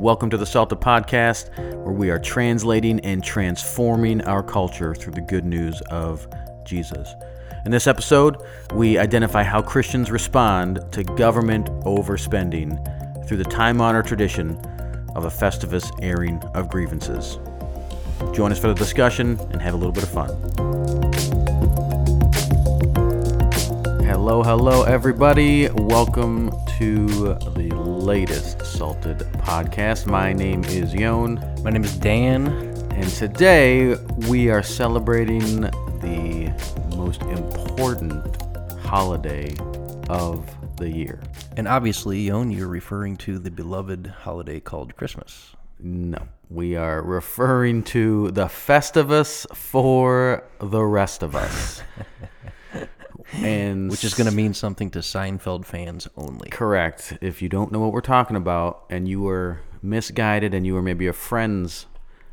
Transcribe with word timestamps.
Welcome 0.00 0.30
to 0.30 0.38
the 0.38 0.46
Salted 0.46 0.80
Podcast, 0.80 1.54
where 1.84 1.92
we 1.92 2.08
are 2.08 2.18
translating 2.18 3.00
and 3.00 3.22
transforming 3.22 4.22
our 4.22 4.42
culture 4.42 4.94
through 4.94 5.12
the 5.12 5.20
good 5.20 5.44
news 5.44 5.82
of 5.90 6.26
Jesus. 6.64 7.14
In 7.66 7.70
this 7.70 7.86
episode, 7.86 8.38
we 8.72 8.96
identify 8.96 9.42
how 9.42 9.60
Christians 9.60 10.10
respond 10.10 10.80
to 10.92 11.04
government 11.04 11.66
overspending 11.82 13.28
through 13.28 13.36
the 13.36 13.44
time 13.44 13.82
honored 13.82 14.06
tradition 14.06 14.56
of 15.14 15.26
a 15.26 15.30
Festivus 15.30 15.90
airing 16.00 16.38
of 16.54 16.70
grievances. 16.70 17.38
Join 18.32 18.52
us 18.52 18.58
for 18.58 18.68
the 18.68 18.74
discussion 18.74 19.38
and 19.50 19.60
have 19.60 19.74
a 19.74 19.76
little 19.76 19.92
bit 19.92 20.04
of 20.04 20.08
fun. 20.08 21.09
Hello, 24.22 24.42
hello, 24.42 24.82
everybody. 24.82 25.70
Welcome 25.70 26.52
to 26.76 27.06
the 27.56 27.74
latest 27.74 28.60
Salted 28.66 29.20
podcast. 29.38 30.04
My 30.06 30.34
name 30.34 30.62
is 30.64 30.92
Yon, 30.92 31.36
My 31.64 31.70
name 31.70 31.84
is 31.84 31.96
Dan. 31.96 32.48
and 32.92 33.08
today 33.08 33.94
we 34.28 34.50
are 34.50 34.62
celebrating 34.62 35.62
the 36.02 36.52
most 36.98 37.22
important 37.22 38.42
holiday 38.82 39.54
of 40.10 40.46
the 40.76 40.90
year. 40.90 41.18
And 41.56 41.66
obviously, 41.66 42.20
Yon, 42.20 42.50
you're 42.50 42.68
referring 42.68 43.16
to 43.24 43.38
the 43.38 43.50
beloved 43.50 44.06
holiday 44.06 44.60
called 44.60 44.96
Christmas. 44.96 45.56
No, 45.78 46.28
we 46.50 46.76
are 46.76 47.00
referring 47.00 47.84
to 47.84 48.30
the 48.32 48.48
Festivus 48.48 49.46
for 49.56 50.44
the 50.60 50.82
rest 50.82 51.22
of 51.22 51.34
us. 51.34 51.82
and 53.34 53.90
Which 53.90 54.04
is 54.04 54.14
going 54.14 54.28
to 54.28 54.34
mean 54.34 54.54
something 54.54 54.90
to 54.90 55.00
Seinfeld 55.00 55.64
fans 55.64 56.08
only. 56.16 56.50
Correct. 56.50 57.16
If 57.20 57.42
you 57.42 57.48
don't 57.48 57.72
know 57.72 57.80
what 57.80 57.92
we're 57.92 58.00
talking 58.00 58.36
about 58.36 58.84
and 58.90 59.08
you 59.08 59.20
were 59.20 59.60
misguided 59.82 60.54
and 60.54 60.66
you 60.66 60.74
were 60.74 60.82
maybe 60.82 61.06
a 61.06 61.12
Friends 61.12 61.86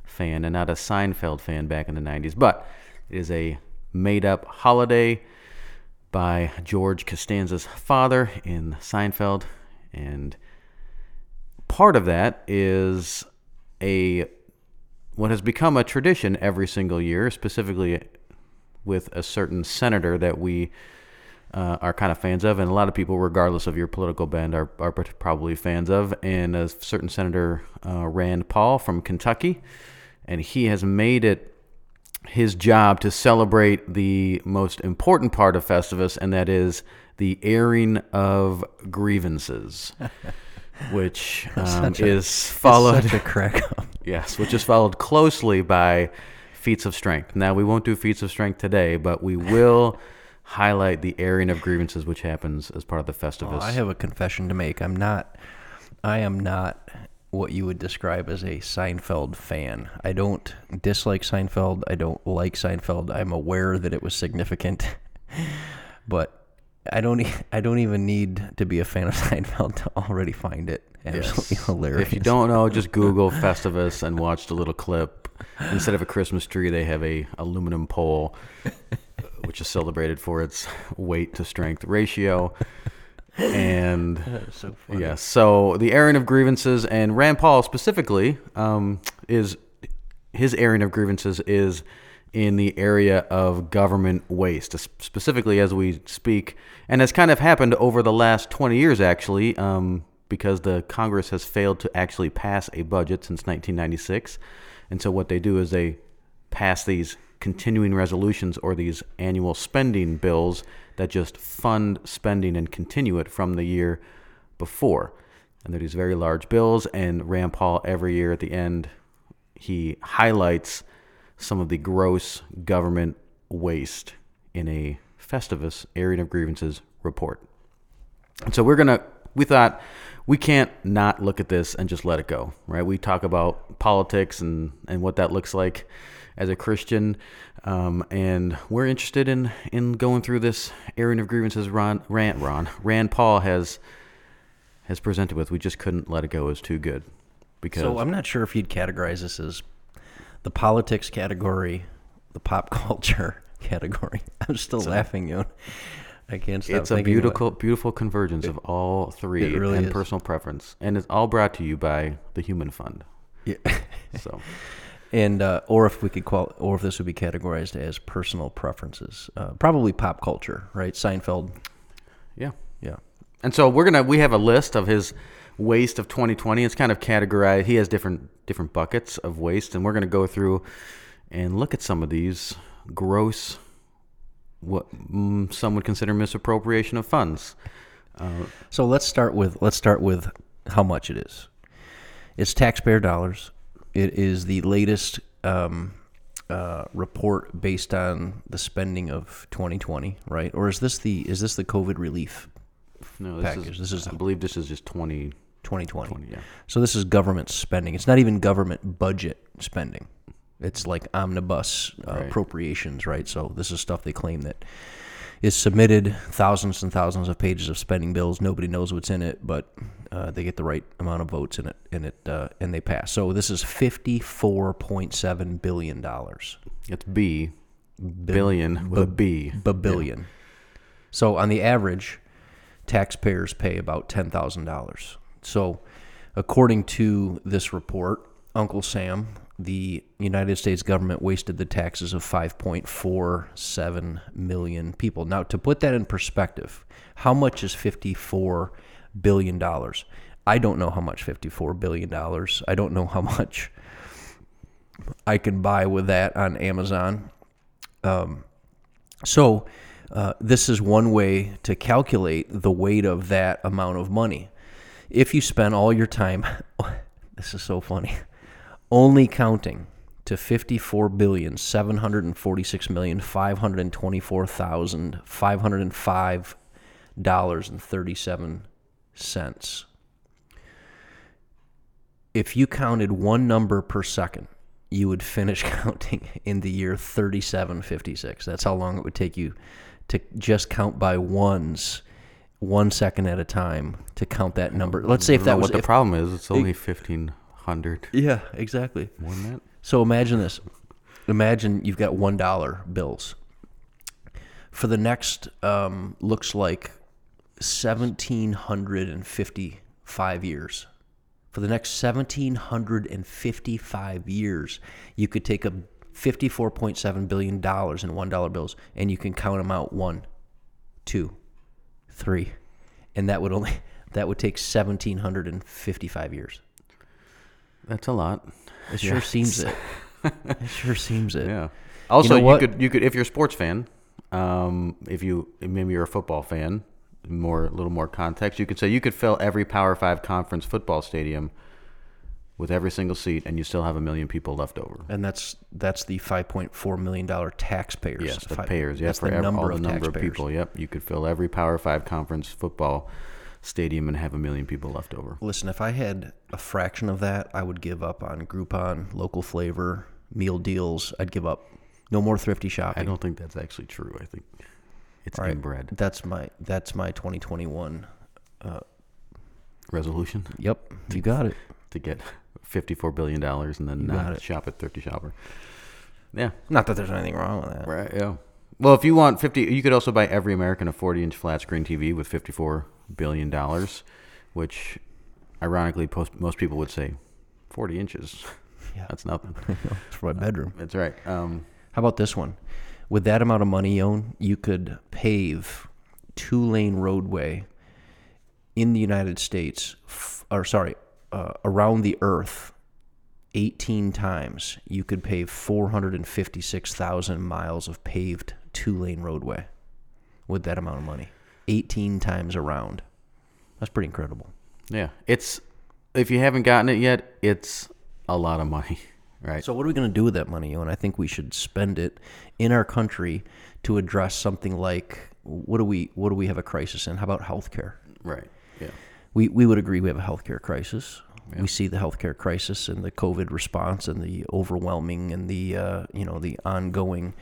fan 0.03 0.43
and 0.43 0.53
not 0.53 0.69
a 0.69 0.73
Seinfeld 0.73 1.39
fan 1.39 1.67
back 1.67 1.87
in 1.87 1.95
the 1.95 2.01
90s, 2.01 2.33
but 2.37 2.67
it 3.09 3.17
is 3.17 3.31
a 3.31 3.59
made 3.93 4.25
up 4.25 4.45
holiday 4.45 5.21
by 6.11 6.51
George 6.63 7.05
Costanza's 7.05 7.65
father 7.65 8.31
in 8.43 8.75
Seinfeld. 8.79 9.43
And 9.93 10.35
part 11.67 11.95
of 11.95 12.05
that 12.05 12.43
is 12.47 13.23
a 13.81 14.25
what 15.15 15.31
has 15.31 15.41
become 15.41 15.77
a 15.77 15.83
tradition 15.83 16.37
every 16.39 16.67
single 16.67 17.01
year, 17.01 17.31
specifically 17.31 18.01
with 18.85 19.09
a 19.13 19.23
certain 19.23 19.63
senator 19.63 20.17
that 20.17 20.37
we 20.37 20.71
uh, 21.57 21.75
are 21.81 21.91
kind 21.91 22.11
of 22.11 22.19
fans 22.19 22.43
of, 22.43 22.59
and 22.59 22.69
a 22.69 22.73
lot 22.73 22.87
of 22.87 22.93
people, 22.93 23.17
regardless 23.17 23.65
of 23.65 23.75
your 23.75 23.87
political 23.87 24.27
bend, 24.27 24.53
are, 24.53 24.69
are 24.77 24.91
probably 24.91 25.55
fans 25.55 25.89
of. 25.89 26.13
And 26.21 26.55
a 26.55 26.69
certain 26.69 27.09
Senator 27.09 27.63
uh, 27.83 28.05
Rand 28.07 28.47
Paul 28.47 28.77
from 28.77 29.01
Kentucky, 29.01 29.63
and 30.25 30.39
he 30.39 30.65
has 30.65 30.83
made 30.83 31.25
it 31.25 31.55
his 32.27 32.53
job 32.53 32.99
to 32.99 33.09
celebrate 33.09 33.91
the 33.91 34.39
most 34.45 34.81
important 34.81 35.31
part 35.31 35.55
of 35.55 35.65
Festivus, 35.65 36.15
and 36.15 36.31
that 36.31 36.47
is 36.47 36.83
the 37.17 37.39
airing 37.41 37.97
of 38.13 38.63
grievances, 38.91 39.93
which 40.91 41.47
um, 41.55 41.95
a- 41.97 42.05
is 42.05 42.51
followed. 42.51 43.01
Such 43.03 43.13
a 43.13 43.19
crack. 43.19 43.63
Yes, 44.05 44.39
which 44.39 44.53
is 44.53 44.63
followed 44.63 44.99
closely 44.99 45.61
by 45.61 46.11
feats 46.53 46.85
of 46.85 46.95
strength. 46.95 47.35
Now, 47.35 47.53
we 47.53 47.65
won't 47.65 47.83
do 47.83 47.93
feats 47.93 48.21
of 48.21 48.31
strength 48.31 48.57
today, 48.57 48.95
but 48.95 49.21
we 49.21 49.35
will 49.35 49.99
highlight 50.47 51.01
the 51.01 51.13
airing 51.19 51.49
of 51.49 51.59
grievances, 51.59 52.05
which 52.05 52.21
happens 52.21 52.71
as 52.71 52.85
part 52.85 53.01
of 53.01 53.05
the 53.05 53.11
oh, 53.11 53.29
Festivus. 53.29 53.61
I 53.61 53.71
have 53.71 53.89
a 53.89 53.95
confession 53.95 54.47
to 54.47 54.55
make. 54.55 54.81
I'm 54.81 54.95
not. 54.95 55.35
I 56.03 56.19
am 56.19 56.39
not 56.39 56.89
what 57.31 57.51
you 57.51 57.65
would 57.65 57.77
describe 57.77 58.29
as 58.29 58.43
a 58.43 58.59
Seinfeld 58.59 59.35
fan. 59.35 59.89
I 60.05 60.13
don't 60.13 60.55
dislike 60.81 61.23
Seinfeld. 61.23 61.83
I 61.87 61.95
don't 61.95 62.25
like 62.25 62.55
Seinfeld. 62.55 63.13
I'm 63.13 63.33
aware 63.33 63.77
that 63.77 63.93
it 63.93 64.01
was 64.01 64.15
significant, 64.15 64.95
but 66.07 66.45
I 66.91 67.01
don't. 67.01 67.27
I 67.51 67.59
don't 67.59 67.79
even 67.79 68.05
need 68.05 68.51
to 68.55 68.65
be 68.65 68.79
a 68.79 68.85
fan 68.85 69.09
of 69.09 69.15
Seinfeld 69.15 69.75
to 69.75 69.91
already 69.97 70.31
find 70.31 70.69
it 70.69 70.81
absolutely 71.05 71.57
hilarious. 71.65 72.07
If 72.07 72.13
you 72.13 72.21
don't 72.21 72.47
know, 72.47 72.69
just 72.69 72.93
Google 72.93 73.31
Festivus 73.31 74.01
and 74.01 74.17
watch 74.17 74.47
the 74.47 74.53
little 74.53 74.73
clip. 74.73 75.27
Instead 75.71 75.93
of 75.93 76.01
a 76.01 76.05
Christmas 76.05 76.47
tree, 76.47 76.69
they 76.69 76.85
have 76.85 77.03
a 77.03 77.27
aluminum 77.37 77.85
pole, 77.85 78.33
which 79.47 79.61
is 79.61 79.67
celebrated 79.67 80.19
for 80.19 80.41
its 80.41 80.67
weight 80.97 81.33
to 81.35 81.45
strength 81.45 81.83
ratio. 81.85 82.53
And 83.39 84.47
so. 84.51 84.75
Yes. 84.91 85.21
So 85.21 85.77
the 85.77 85.91
airing 85.91 86.15
of 86.15 86.25
grievances, 86.25 86.85
and 86.85 87.15
Rand 87.15 87.37
Paul 87.37 87.61
specifically, 87.61 88.39
um, 88.55 88.99
is 89.27 89.55
his 90.33 90.55
airing 90.55 90.81
of 90.81 90.89
grievances 90.89 91.39
is 91.41 91.83
in 92.33 92.55
the 92.55 92.75
area 92.79 93.19
of 93.29 93.69
government 93.69 94.23
waste, 94.27 94.75
specifically 94.99 95.59
as 95.59 95.71
we 95.71 96.01
speak, 96.07 96.57
and 96.89 96.99
has 96.99 97.11
kind 97.11 97.29
of 97.29 97.37
happened 97.37 97.75
over 97.75 98.01
the 98.01 98.11
last 98.11 98.49
20 98.49 98.75
years, 98.75 98.99
actually, 98.99 99.55
um, 99.57 100.03
because 100.29 100.61
the 100.61 100.83
Congress 100.87 101.29
has 101.29 101.45
failed 101.45 101.79
to 101.79 101.95
actually 101.95 102.31
pass 102.31 102.71
a 102.73 102.81
budget 102.81 103.23
since 103.23 103.41
1996. 103.45 104.39
And 104.89 104.99
so 104.99 105.11
what 105.11 105.29
they 105.29 105.37
do 105.37 105.59
is 105.59 105.69
they 105.69 105.97
pass 106.49 106.83
these 106.83 107.17
continuing 107.39 107.93
resolutions 107.93 108.57
or 108.59 108.75
these 108.75 109.03
annual 109.19 109.53
spending 109.53 110.17
bills 110.17 110.63
that 110.95 111.09
just 111.09 111.37
fund 111.37 111.99
spending 112.03 112.57
and 112.57 112.71
continue 112.71 113.19
it 113.19 113.29
from 113.29 113.53
the 113.53 113.63
year 113.63 113.99
before. 114.57 115.13
And 115.63 115.73
they're 115.73 115.79
these 115.81 115.93
very 115.93 116.15
large 116.15 116.49
bills, 116.49 116.85
and 116.87 117.29
Rand 117.29 117.53
Paul 117.53 117.81
every 117.85 118.15
year 118.15 118.31
at 118.31 118.39
the 118.39 118.51
end 118.51 118.89
he 119.59 119.97
highlights 120.01 120.83
some 121.37 121.59
of 121.59 121.69
the 121.69 121.77
gross 121.77 122.41
government 122.63 123.17
waste 123.49 124.13
in 124.53 124.67
a 124.67 124.99
Festivus 125.19 125.85
airing 125.95 126.19
of 126.19 126.29
grievances 126.29 126.81
report. 127.03 127.41
And 128.45 128.53
so 128.53 128.63
we're 128.63 128.75
gonna 128.75 129.01
we 129.35 129.45
thought 129.45 129.81
we 130.25 130.37
can't 130.37 130.71
not 130.83 131.21
look 131.21 131.39
at 131.39 131.49
this 131.49 131.75
and 131.75 131.87
just 131.89 132.05
let 132.05 132.19
it 132.19 132.27
go, 132.27 132.53
right? 132.65 132.85
We 132.85 132.97
talk 132.97 133.23
about 133.23 133.79
politics 133.79 134.41
and 134.41 134.71
and 134.87 135.01
what 135.01 135.15
that 135.17 135.31
looks 135.31 135.53
like 135.53 135.87
as 136.37 136.49
a 136.49 136.55
Christian, 136.55 137.17
um, 137.63 138.05
and 138.11 138.57
we're 138.69 138.85
interested 138.85 139.27
in 139.27 139.51
in 139.71 139.93
going 139.93 140.21
through 140.21 140.39
this 140.39 140.71
airing 140.95 141.19
of 141.19 141.27
grievances. 141.27 141.69
Ron 141.69 142.03
Rand 142.07 142.41
Ron 142.41 142.69
Rand 142.83 143.11
Paul 143.11 143.41
has 143.41 143.79
has 144.83 144.99
presented 144.99 145.35
with. 145.35 145.51
We 145.51 145.59
just 145.59 145.79
couldn't 145.79 146.09
let 146.09 146.23
it 146.23 146.29
go. 146.29 146.45
It 146.45 146.49
was 146.49 146.61
too 146.61 146.79
good 146.79 147.03
because 147.61 147.83
So 147.83 147.99
I'm 147.99 148.11
not 148.11 148.25
sure 148.25 148.43
if 148.43 148.55
you'd 148.55 148.69
categorize 148.69 149.21
this 149.21 149.39
as 149.39 149.63
the 150.43 150.51
politics 150.51 151.09
category, 151.09 151.85
the 152.33 152.39
pop 152.39 152.69
culture 152.71 153.43
category. 153.59 154.21
I'm 154.47 154.57
still 154.57 154.81
laughing, 154.81 155.27
you. 155.27 155.45
I 156.29 156.37
can't 156.37 156.61
stop 156.63 156.75
it's 156.81 156.91
a 156.91 157.01
beautiful 157.01 157.51
beautiful 157.51 157.91
convergence 157.91 158.45
of 158.45 158.57
all 158.59 159.11
three 159.11 159.45
it 159.45 159.57
really 159.57 159.77
and 159.77 159.87
is. 159.87 159.93
personal 159.93 160.19
preference, 160.19 160.75
and 160.81 160.97
it's 160.97 161.07
all 161.09 161.27
brought 161.27 161.53
to 161.55 161.63
you 161.63 161.77
by 161.77 162.17
the 162.33 162.41
Human 162.41 162.69
Fund. 162.69 163.03
Yeah. 163.45 163.55
So. 164.21 164.39
And 165.11 165.41
uh, 165.41 165.61
or 165.67 165.85
if 165.85 166.01
we 166.03 166.09
could 166.09 166.25
qual, 166.25 166.53
or 166.57 166.75
if 166.75 166.81
this 166.81 166.97
would 166.99 167.05
be 167.05 167.13
categorized 167.13 167.75
as 167.75 167.97
personal 167.97 168.49
preferences, 168.49 169.29
uh, 169.37 169.51
probably 169.59 169.93
pop 169.93 170.21
culture, 170.21 170.67
right? 170.73 170.93
Seinfeld, 170.93 171.51
Yeah. 172.35 172.51
yeah. 172.81 172.97
And 173.43 173.53
so 173.53 173.69
we're 173.69 173.85
gonna 173.85 174.03
we 174.03 174.19
have 174.19 174.33
a 174.33 174.37
list 174.37 174.75
of 174.75 174.87
his 174.87 175.13
waste 175.57 175.97
of 175.99 176.07
2020. 176.07 176.63
It's 176.63 176.75
kind 176.75 176.91
of 176.91 176.99
categorized. 176.99 177.65
He 177.65 177.75
has 177.75 177.87
different 177.87 178.29
different 178.45 178.73
buckets 178.73 179.17
of 179.19 179.39
waste, 179.39 179.75
and 179.75 179.83
we're 179.85 179.93
gonna 179.93 180.05
go 180.07 180.27
through 180.27 180.63
and 181.31 181.57
look 181.59 181.73
at 181.73 181.81
some 181.81 182.01
of 182.03 182.09
these 182.09 182.55
gross, 182.93 183.57
what 184.61 184.87
mm, 185.11 185.51
some 185.53 185.75
would 185.75 185.83
consider 185.83 186.13
misappropriation 186.13 186.97
of 186.97 187.05
funds. 187.05 187.55
So 188.71 188.85
let's 188.85 189.05
start 189.05 189.33
with 189.35 189.61
let's 189.61 189.77
start 189.77 190.01
with 190.01 190.29
how 190.67 190.81
much 190.83 191.09
it 191.11 191.17
is. 191.17 191.47
It's 192.35 192.53
taxpayer 192.53 192.99
dollars. 192.99 193.51
It 193.97 194.13
is 194.13 194.45
the 194.45 194.61
latest 194.61 195.19
um, 195.43 195.93
uh, 196.51 196.85
report 196.93 197.59
based 197.59 197.95
on 197.95 198.43
the 198.47 198.59
spending 198.59 199.09
of 199.09 199.47
2020, 199.49 200.17
right? 200.29 200.53
Or 200.53 200.69
is 200.69 200.79
this 200.79 200.99
the 200.99 201.21
is 201.27 201.39
this 201.39 201.55
the 201.55 201.63
COVID 201.65 201.97
relief 201.97 202.47
No, 203.19 203.37
this 203.41 203.45
package? 203.55 203.69
is, 203.73 203.79
This 203.79 203.91
is 203.93 204.07
I 204.07 204.11
believe 204.11 204.39
this 204.39 204.55
is 204.55 204.67
just 204.67 204.85
20. 204.85 205.31
2020. 205.63 206.27
yeah. 206.31 206.39
So 206.67 206.79
this 206.79 206.95
is 206.95 207.03
government 207.05 207.49
spending. 207.49 207.95
It's 207.95 208.05
not 208.07 208.19
even 208.19 208.39
government 208.39 208.99
budget 208.99 209.43
spending. 209.59 210.07
It's 210.61 210.85
like 210.87 211.07
omnibus 211.13 211.91
uh, 212.07 212.11
Right. 212.13 212.25
appropriations, 212.27 213.05
right? 213.07 213.27
So 213.27 213.51
this 213.55 213.71
is 213.71 213.81
stuff 213.81 214.03
they 214.03 214.13
claim 214.13 214.41
that 214.41 214.63
is 215.41 215.55
submitted, 215.55 216.15
thousands 216.29 216.83
and 216.83 216.91
thousands 216.91 217.29
of 217.29 217.37
pages 217.37 217.69
of 217.69 217.77
spending 217.77 218.13
bills. 218.13 218.41
Nobody 218.41 218.67
knows 218.67 218.93
what's 218.93 219.09
in 219.09 219.21
it, 219.21 219.45
but 219.45 219.73
uh, 220.11 220.31
they 220.31 220.43
get 220.43 220.57
the 220.57 220.63
right 220.63 220.83
amount 220.99 221.21
of 221.21 221.29
votes 221.29 221.59
in 221.59 221.67
it, 221.67 221.75
and 221.91 222.05
it 222.05 222.15
uh, 222.25 222.49
and 222.59 222.73
they 222.73 222.81
pass. 222.81 223.11
So 223.11 223.33
this 223.33 223.49
is 223.49 223.63
fifty-four 223.63 224.73
point 224.73 225.13
seven 225.13 225.57
billion 225.57 226.01
dollars. 226.01 226.57
It's 226.89 227.05
B, 227.05 227.51
billion 228.25 228.89
with 228.89 229.03
a 229.03 229.07
B. 229.07 229.51
Babillion. 229.55 230.25
So 231.11 231.37
on 231.37 231.49
the 231.49 231.61
average, 231.61 232.19
taxpayers 232.85 233.53
pay 233.53 233.77
about 233.77 234.09
ten 234.09 234.29
thousand 234.29 234.65
dollars. 234.65 235.17
So 235.41 235.81
According 236.37 236.83
to 236.83 237.41
this 237.43 237.73
report, 237.73 238.29
Uncle 238.53 238.83
Sam, 238.83 239.25
the 239.59 240.03
United 240.19 240.57
States 240.57 240.83
government 240.83 241.21
wasted 241.21 241.57
the 241.57 241.65
taxes 241.65 242.13
of 242.13 242.23
5.47 242.23 244.21
million 244.35 244.93
people. 244.93 245.25
Now, 245.25 245.43
to 245.43 245.57
put 245.57 245.79
that 245.79 245.93
in 245.95 246.05
perspective, 246.05 246.85
how 247.15 247.33
much 247.33 247.63
is 247.63 247.73
54 247.73 248.71
billion 249.19 249.57
dollars? 249.57 250.05
I 250.45 250.59
don't 250.59 250.77
know 250.77 250.91
how 250.91 251.01
much 251.01 251.23
54 251.23 251.73
billion 251.73 252.09
dollars. 252.09 252.61
I 252.67 252.75
don't 252.75 252.93
know 252.93 253.07
how 253.07 253.21
much 253.37 253.71
I 255.25 255.37
can 255.37 255.61
buy 255.61 255.85
with 255.85 256.07
that 256.07 256.35
on 256.35 256.57
Amazon. 256.57 257.31
Um, 258.03 258.43
so, 259.25 259.65
uh, 260.11 260.33
this 260.39 260.69
is 260.69 260.81
one 260.81 261.11
way 261.11 261.57
to 261.63 261.75
calculate 261.75 262.47
the 262.49 262.71
weight 262.71 263.05
of 263.05 263.27
that 263.29 263.59
amount 263.63 263.97
of 263.97 264.09
money. 264.09 264.49
If 265.09 265.33
you 265.33 265.41
spend 265.41 265.73
all 265.73 265.91
your 265.91 266.07
time, 266.07 266.45
this 267.35 267.53
is 267.53 267.61
so 267.61 267.81
funny, 267.81 268.13
only 268.91 269.27
counting 269.27 269.87
to 270.25 270.37
54 270.37 271.09
billion 271.09 271.57
746 271.57 272.89
million 272.89 273.19
524,000 273.19 275.21
505 275.23 276.57
dollars 277.19 277.69
and 277.69 277.81
37 277.81 278.67
cents. 279.15 279.85
If 282.33 282.55
you 282.55 282.67
counted 282.67 283.11
one 283.11 283.47
number 283.47 283.81
per 283.81 284.03
second, 284.03 284.47
you 284.91 285.09
would 285.09 285.23
finish 285.23 285.63
counting 285.63 286.27
in 286.45 286.61
the 286.61 286.69
year 286.69 286.95
3756. 286.95 288.45
That's 288.45 288.63
how 288.63 288.75
long 288.75 288.97
it 288.97 289.03
would 289.03 289.15
take 289.15 289.37
you 289.37 289.53
to 290.09 290.19
just 290.37 290.69
count 290.69 290.99
by 290.99 291.17
ones, 291.17 292.03
one 292.59 292.91
second 292.91 293.27
at 293.27 293.39
a 293.39 293.43
time, 293.43 293.97
to 294.15 294.25
count 294.25 294.55
that 294.55 294.73
number. 294.73 295.03
Let's 295.03 295.25
say 295.25 295.35
if 295.35 295.43
that 295.45 295.57
was 295.57 295.63
what 295.63 295.71
the 295.71 295.79
if- 295.79 295.85
problem 295.85 296.13
is. 296.13 296.33
It's 296.33 296.51
only 296.51 296.73
fifteen 296.73 297.33
hundred. 297.67 298.07
yeah, 298.13 298.39
exactly. 298.53 299.09
More 299.19 299.31
than 299.31 299.53
that. 299.53 299.61
So 299.81 300.01
imagine 300.01 300.39
this. 300.39 300.59
Imagine 301.27 301.83
you've 301.83 301.97
got 301.97 302.15
one 302.15 302.37
dollar 302.37 302.81
bills. 302.91 303.35
For 304.71 304.87
the 304.87 304.97
next 304.97 305.49
um, 305.63 306.15
looks 306.21 306.55
like 306.55 306.91
seventeen 307.59 308.53
hundred 308.53 309.09
and 309.09 309.27
fifty-five 309.27 310.45
years. 310.45 310.87
For 311.51 311.59
the 311.59 311.67
next 311.67 311.89
seventeen 311.91 312.55
hundred 312.55 313.05
and 313.07 313.27
fifty-five 313.27 314.29
years, 314.29 314.79
you 315.15 315.27
could 315.27 315.43
take 315.43 315.65
a 315.65 315.73
fifty-four 316.13 316.71
point 316.71 316.97
seven 316.97 317.27
billion 317.27 317.59
dollars 317.59 318.03
in 318.03 318.15
one 318.15 318.29
dollar 318.29 318.49
bills, 318.49 318.75
and 318.95 319.11
you 319.11 319.17
can 319.17 319.33
count 319.33 319.57
them 319.57 319.71
out 319.71 319.91
one, 319.91 320.25
two, 321.03 321.35
three, 322.09 322.53
and 323.15 323.27
that 323.27 323.41
would 323.41 323.51
only 323.51 323.71
that 324.13 324.27
would 324.27 324.37
take 324.37 324.57
seventeen 324.57 325.17
hundred 325.17 325.47
and 325.47 325.63
fifty-five 325.63 326.33
years. 326.33 326.61
That's 327.87 328.07
a 328.07 328.13
lot. 328.13 328.47
It 328.91 328.99
sure 329.01 329.21
seems 329.21 329.59
it. 329.59 329.75
It 330.23 330.67
sure 330.67 330.95
seems 330.95 331.35
it. 331.35 331.47
Yeah. 331.47 331.69
Also, 332.09 332.37
you, 332.37 332.43
what? 332.43 332.59
could 332.59 332.81
you 332.81 332.89
could 332.89 333.03
if 333.03 333.13
you're 333.13 333.23
a 333.23 333.25
sports 333.25 333.55
fan, 333.55 333.87
um, 334.31 334.95
if 335.07 335.23
you 335.23 335.47
maybe 335.59 335.93
you're 335.93 336.03
a 336.03 336.07
football 336.07 336.41
fan, 336.41 336.83
more 337.27 337.65
a 337.65 337.71
little 337.71 337.91
more 337.91 338.07
context, 338.07 338.59
you 338.59 338.65
could 338.65 338.79
say 338.79 338.87
you 338.87 339.01
could 339.01 339.13
fill 339.13 339.37
every 339.39 339.65
Power 339.65 339.95
Five 339.95 340.21
conference 340.21 340.65
football 340.65 341.01
stadium 341.01 341.51
with 342.57 342.71
every 342.71 342.89
single 342.89 343.15
seat, 343.15 343.43
and 343.45 343.57
you 343.57 343.63
still 343.63 343.83
have 343.83 343.95
a 343.95 344.01
million 344.01 344.27
people 344.27 344.55
left 344.55 344.79
over. 344.79 345.05
And 345.09 345.23
that's 345.23 345.55
that's 345.71 346.05
the 346.05 346.17
five 346.17 346.47
point 346.47 346.73
four 346.73 346.97
million 346.97 347.25
dollar 347.25 347.51
taxpayers. 347.51 348.23
Yes, 348.23 348.45
the 348.45 348.55
Fi- 348.55 348.65
payers. 348.65 348.99
Yeah, 348.99 349.07
that's 349.07 349.19
for 349.19 349.29
the 349.29 349.37
ev- 349.37 349.45
all 349.45 349.71
of 349.71 349.81
the 349.81 349.87
number 349.87 350.07
of 350.07 350.15
people. 350.15 350.49
Yep, 350.49 350.79
you 350.79 350.87
could 350.87 351.03
fill 351.03 351.27
every 351.27 351.47
Power 351.47 351.77
Five 351.77 352.05
conference 352.05 352.47
football 352.49 353.09
stadium 353.61 354.07
and 354.07 354.17
have 354.17 354.33
a 354.33 354.37
million 354.37 354.65
people 354.65 354.91
left 354.91 355.13
over. 355.13 355.37
Listen, 355.41 355.67
if 355.69 355.81
I 355.81 355.91
had 355.91 356.33
a 356.51 356.57
fraction 356.57 357.09
of 357.09 357.19
that, 357.19 357.49
I 357.53 357.63
would 357.63 357.81
give 357.81 358.01
up 358.03 358.23
on 358.23 358.45
Groupon, 358.45 359.13
local 359.13 359.41
flavor, 359.41 360.05
meal 360.33 360.57
deals. 360.59 361.13
I'd 361.19 361.31
give 361.31 361.45
up. 361.45 361.65
No 362.11 362.21
more 362.21 362.37
thrifty 362.37 362.69
shopping. 362.69 363.01
I 363.01 363.05
don't 363.05 363.19
think 363.19 363.37
that's 363.37 363.57
actually 363.57 363.87
true. 363.87 364.15
I 364.21 364.25
think 364.25 364.45
it's 365.25 365.37
All 365.37 365.43
right. 365.45 365.51
inbred 365.51 365.89
That's 365.91 366.23
my 366.23 366.49
that's 366.59 366.95
my 366.95 367.11
2021. 367.11 368.07
Uh, 368.61 368.79
resolution 369.91 370.45
Yep, 370.59 370.93
you 371.13 371.21
got 371.21 371.45
it. 371.45 371.55
to 371.91 371.99
get 371.99 372.19
fifty-four 372.63 373.11
billion 373.11 373.39
dollars 373.39 373.79
and 373.79 373.87
then 373.87 374.05
not 374.07 374.41
shop 374.41 374.67
at 374.67 374.79
Thrifty 374.79 375.01
Shopper. 375.01 375.33
Yeah, 376.33 376.51
Not 376.69 376.87
that 376.87 376.95
there's 376.97 377.09
anything 377.11 377.35
wrong 377.35 377.61
with 377.61 377.71
that. 377.71 377.87
right. 377.87 378.11
Yeah. 378.13 378.35
Well, 378.79 378.93
if 378.93 379.03
you 379.05 379.15
want 379.15 379.39
fifty, 379.41 379.61
you 379.61 379.81
could 379.81 379.93
also 379.93 380.11
buy 380.11 380.27
every 380.27 380.53
American 380.53 380.87
a 380.87 380.93
forty-inch 380.93 381.35
flat 381.35 381.61
screen 381.61 381.83
TV 381.83 382.13
with 382.15 382.27
fifty-four 382.27 382.85
billion 383.15 383.49
dollars, 383.49 384.03
which, 384.53 384.97
ironically, 385.61 386.07
post, 386.07 386.39
most 386.39 386.57
people 386.57 386.77
would 386.77 386.89
say, 386.91 387.13
forty 387.69 387.99
inches. 387.99 388.43
Yeah. 388.95 389.05
That's 389.09 389.25
nothing. 389.25 389.53
It's 390.07 390.15
for 390.15 390.33
my 390.33 390.39
bedroom. 390.39 390.73
That's 390.75 390.95
right. 390.95 391.13
Um, 391.27 391.67
How 391.91 391.99
about 392.01 392.17
this 392.17 392.35
one? 392.35 392.57
With 393.09 393.25
that 393.25 393.43
amount 393.43 393.61
of 393.61 393.67
money, 393.67 394.01
own 394.01 394.35
you 394.39 394.57
could 394.57 394.97
pave 395.11 395.85
two 396.35 396.65
lane 396.65 396.95
roadway 396.95 397.65
in 398.75 398.93
the 398.93 398.99
United 398.99 399.37
States, 399.37 399.97
f- 400.07 400.45
or 400.49 400.65
sorry, 400.65 400.95
uh, 401.31 401.53
around 401.63 402.01
the 402.01 402.17
Earth, 402.21 402.73
eighteen 403.53 404.11
times. 404.11 404.79
You 404.87 405.03
could 405.03 405.23
pave 405.23 405.47
four 405.49 405.89
hundred 405.89 406.15
and 406.15 406.27
fifty 406.27 406.61
six 406.61 406.95
thousand 406.95 407.43
miles 407.43 407.87
of 407.87 408.03
paved 408.03 408.55
two 408.73 408.97
lane 408.97 409.19
roadway 409.21 409.67
with 410.47 410.63
that 410.63 410.79
amount 410.79 410.97
of 410.97 411.03
money, 411.03 411.29
eighteen 411.67 412.19
times 412.19 412.55
around. 412.55 413.01
That's 413.79 413.89
pretty 413.89 414.07
incredible. 414.07 414.49
yeah, 414.89 415.09
it's 415.27 415.61
if 416.13 416.31
you 416.31 416.39
haven't 416.39 416.63
gotten 416.63 416.89
it 416.89 416.99
yet, 416.99 417.33
it's 417.41 417.89
a 418.27 418.37
lot 418.37 418.59
of 418.59 418.67
money, 418.67 418.99
right? 419.41 419.63
So 419.63 419.73
what 419.73 419.83
are 419.85 419.87
we 419.87 419.93
going 419.93 420.09
to 420.09 420.13
do 420.13 420.23
with 420.23 420.33
that 420.33 420.47
money? 420.47 420.73
And 420.73 420.89
I 420.89 420.95
think 420.95 421.17
we 421.17 421.27
should 421.27 421.53
spend 421.53 421.99
it 421.99 422.19
in 422.57 422.71
our 422.71 422.83
country 422.83 423.43
to 423.83 423.97
address 423.97 424.33
something 424.35 424.75
like 424.77 425.29
what 425.43 425.77
do 425.77 425.85
we 425.85 426.09
what 426.15 426.29
do 426.29 426.35
we 426.35 426.47
have 426.47 426.57
a 426.57 426.63
crisis 426.63 427.07
in? 427.07 427.17
How 427.17 427.23
about 427.23 427.41
healthcare? 427.41 427.93
right. 428.23 428.49
Yeah. 428.79 428.89
We 429.33 429.47
we 429.47 429.65
would 429.65 429.77
agree 429.77 430.01
we 430.01 430.09
have 430.09 430.17
a 430.17 430.21
healthcare 430.21 430.61
crisis. 430.61 431.21
We 431.57 431.67
see 431.67 431.87
the 431.87 431.95
healthcare 431.97 432.35
crisis 432.35 432.89
and 432.89 433.05
the 433.05 433.11
COVID 433.11 433.51
response 433.51 434.09
and 434.09 434.21
the 434.21 434.45
overwhelming 434.51 435.31
and 435.31 435.49
the 435.49 435.77
uh, 435.77 436.05
you 436.13 436.25
know 436.25 436.39
the 436.39 436.59
ongoing 436.65 437.35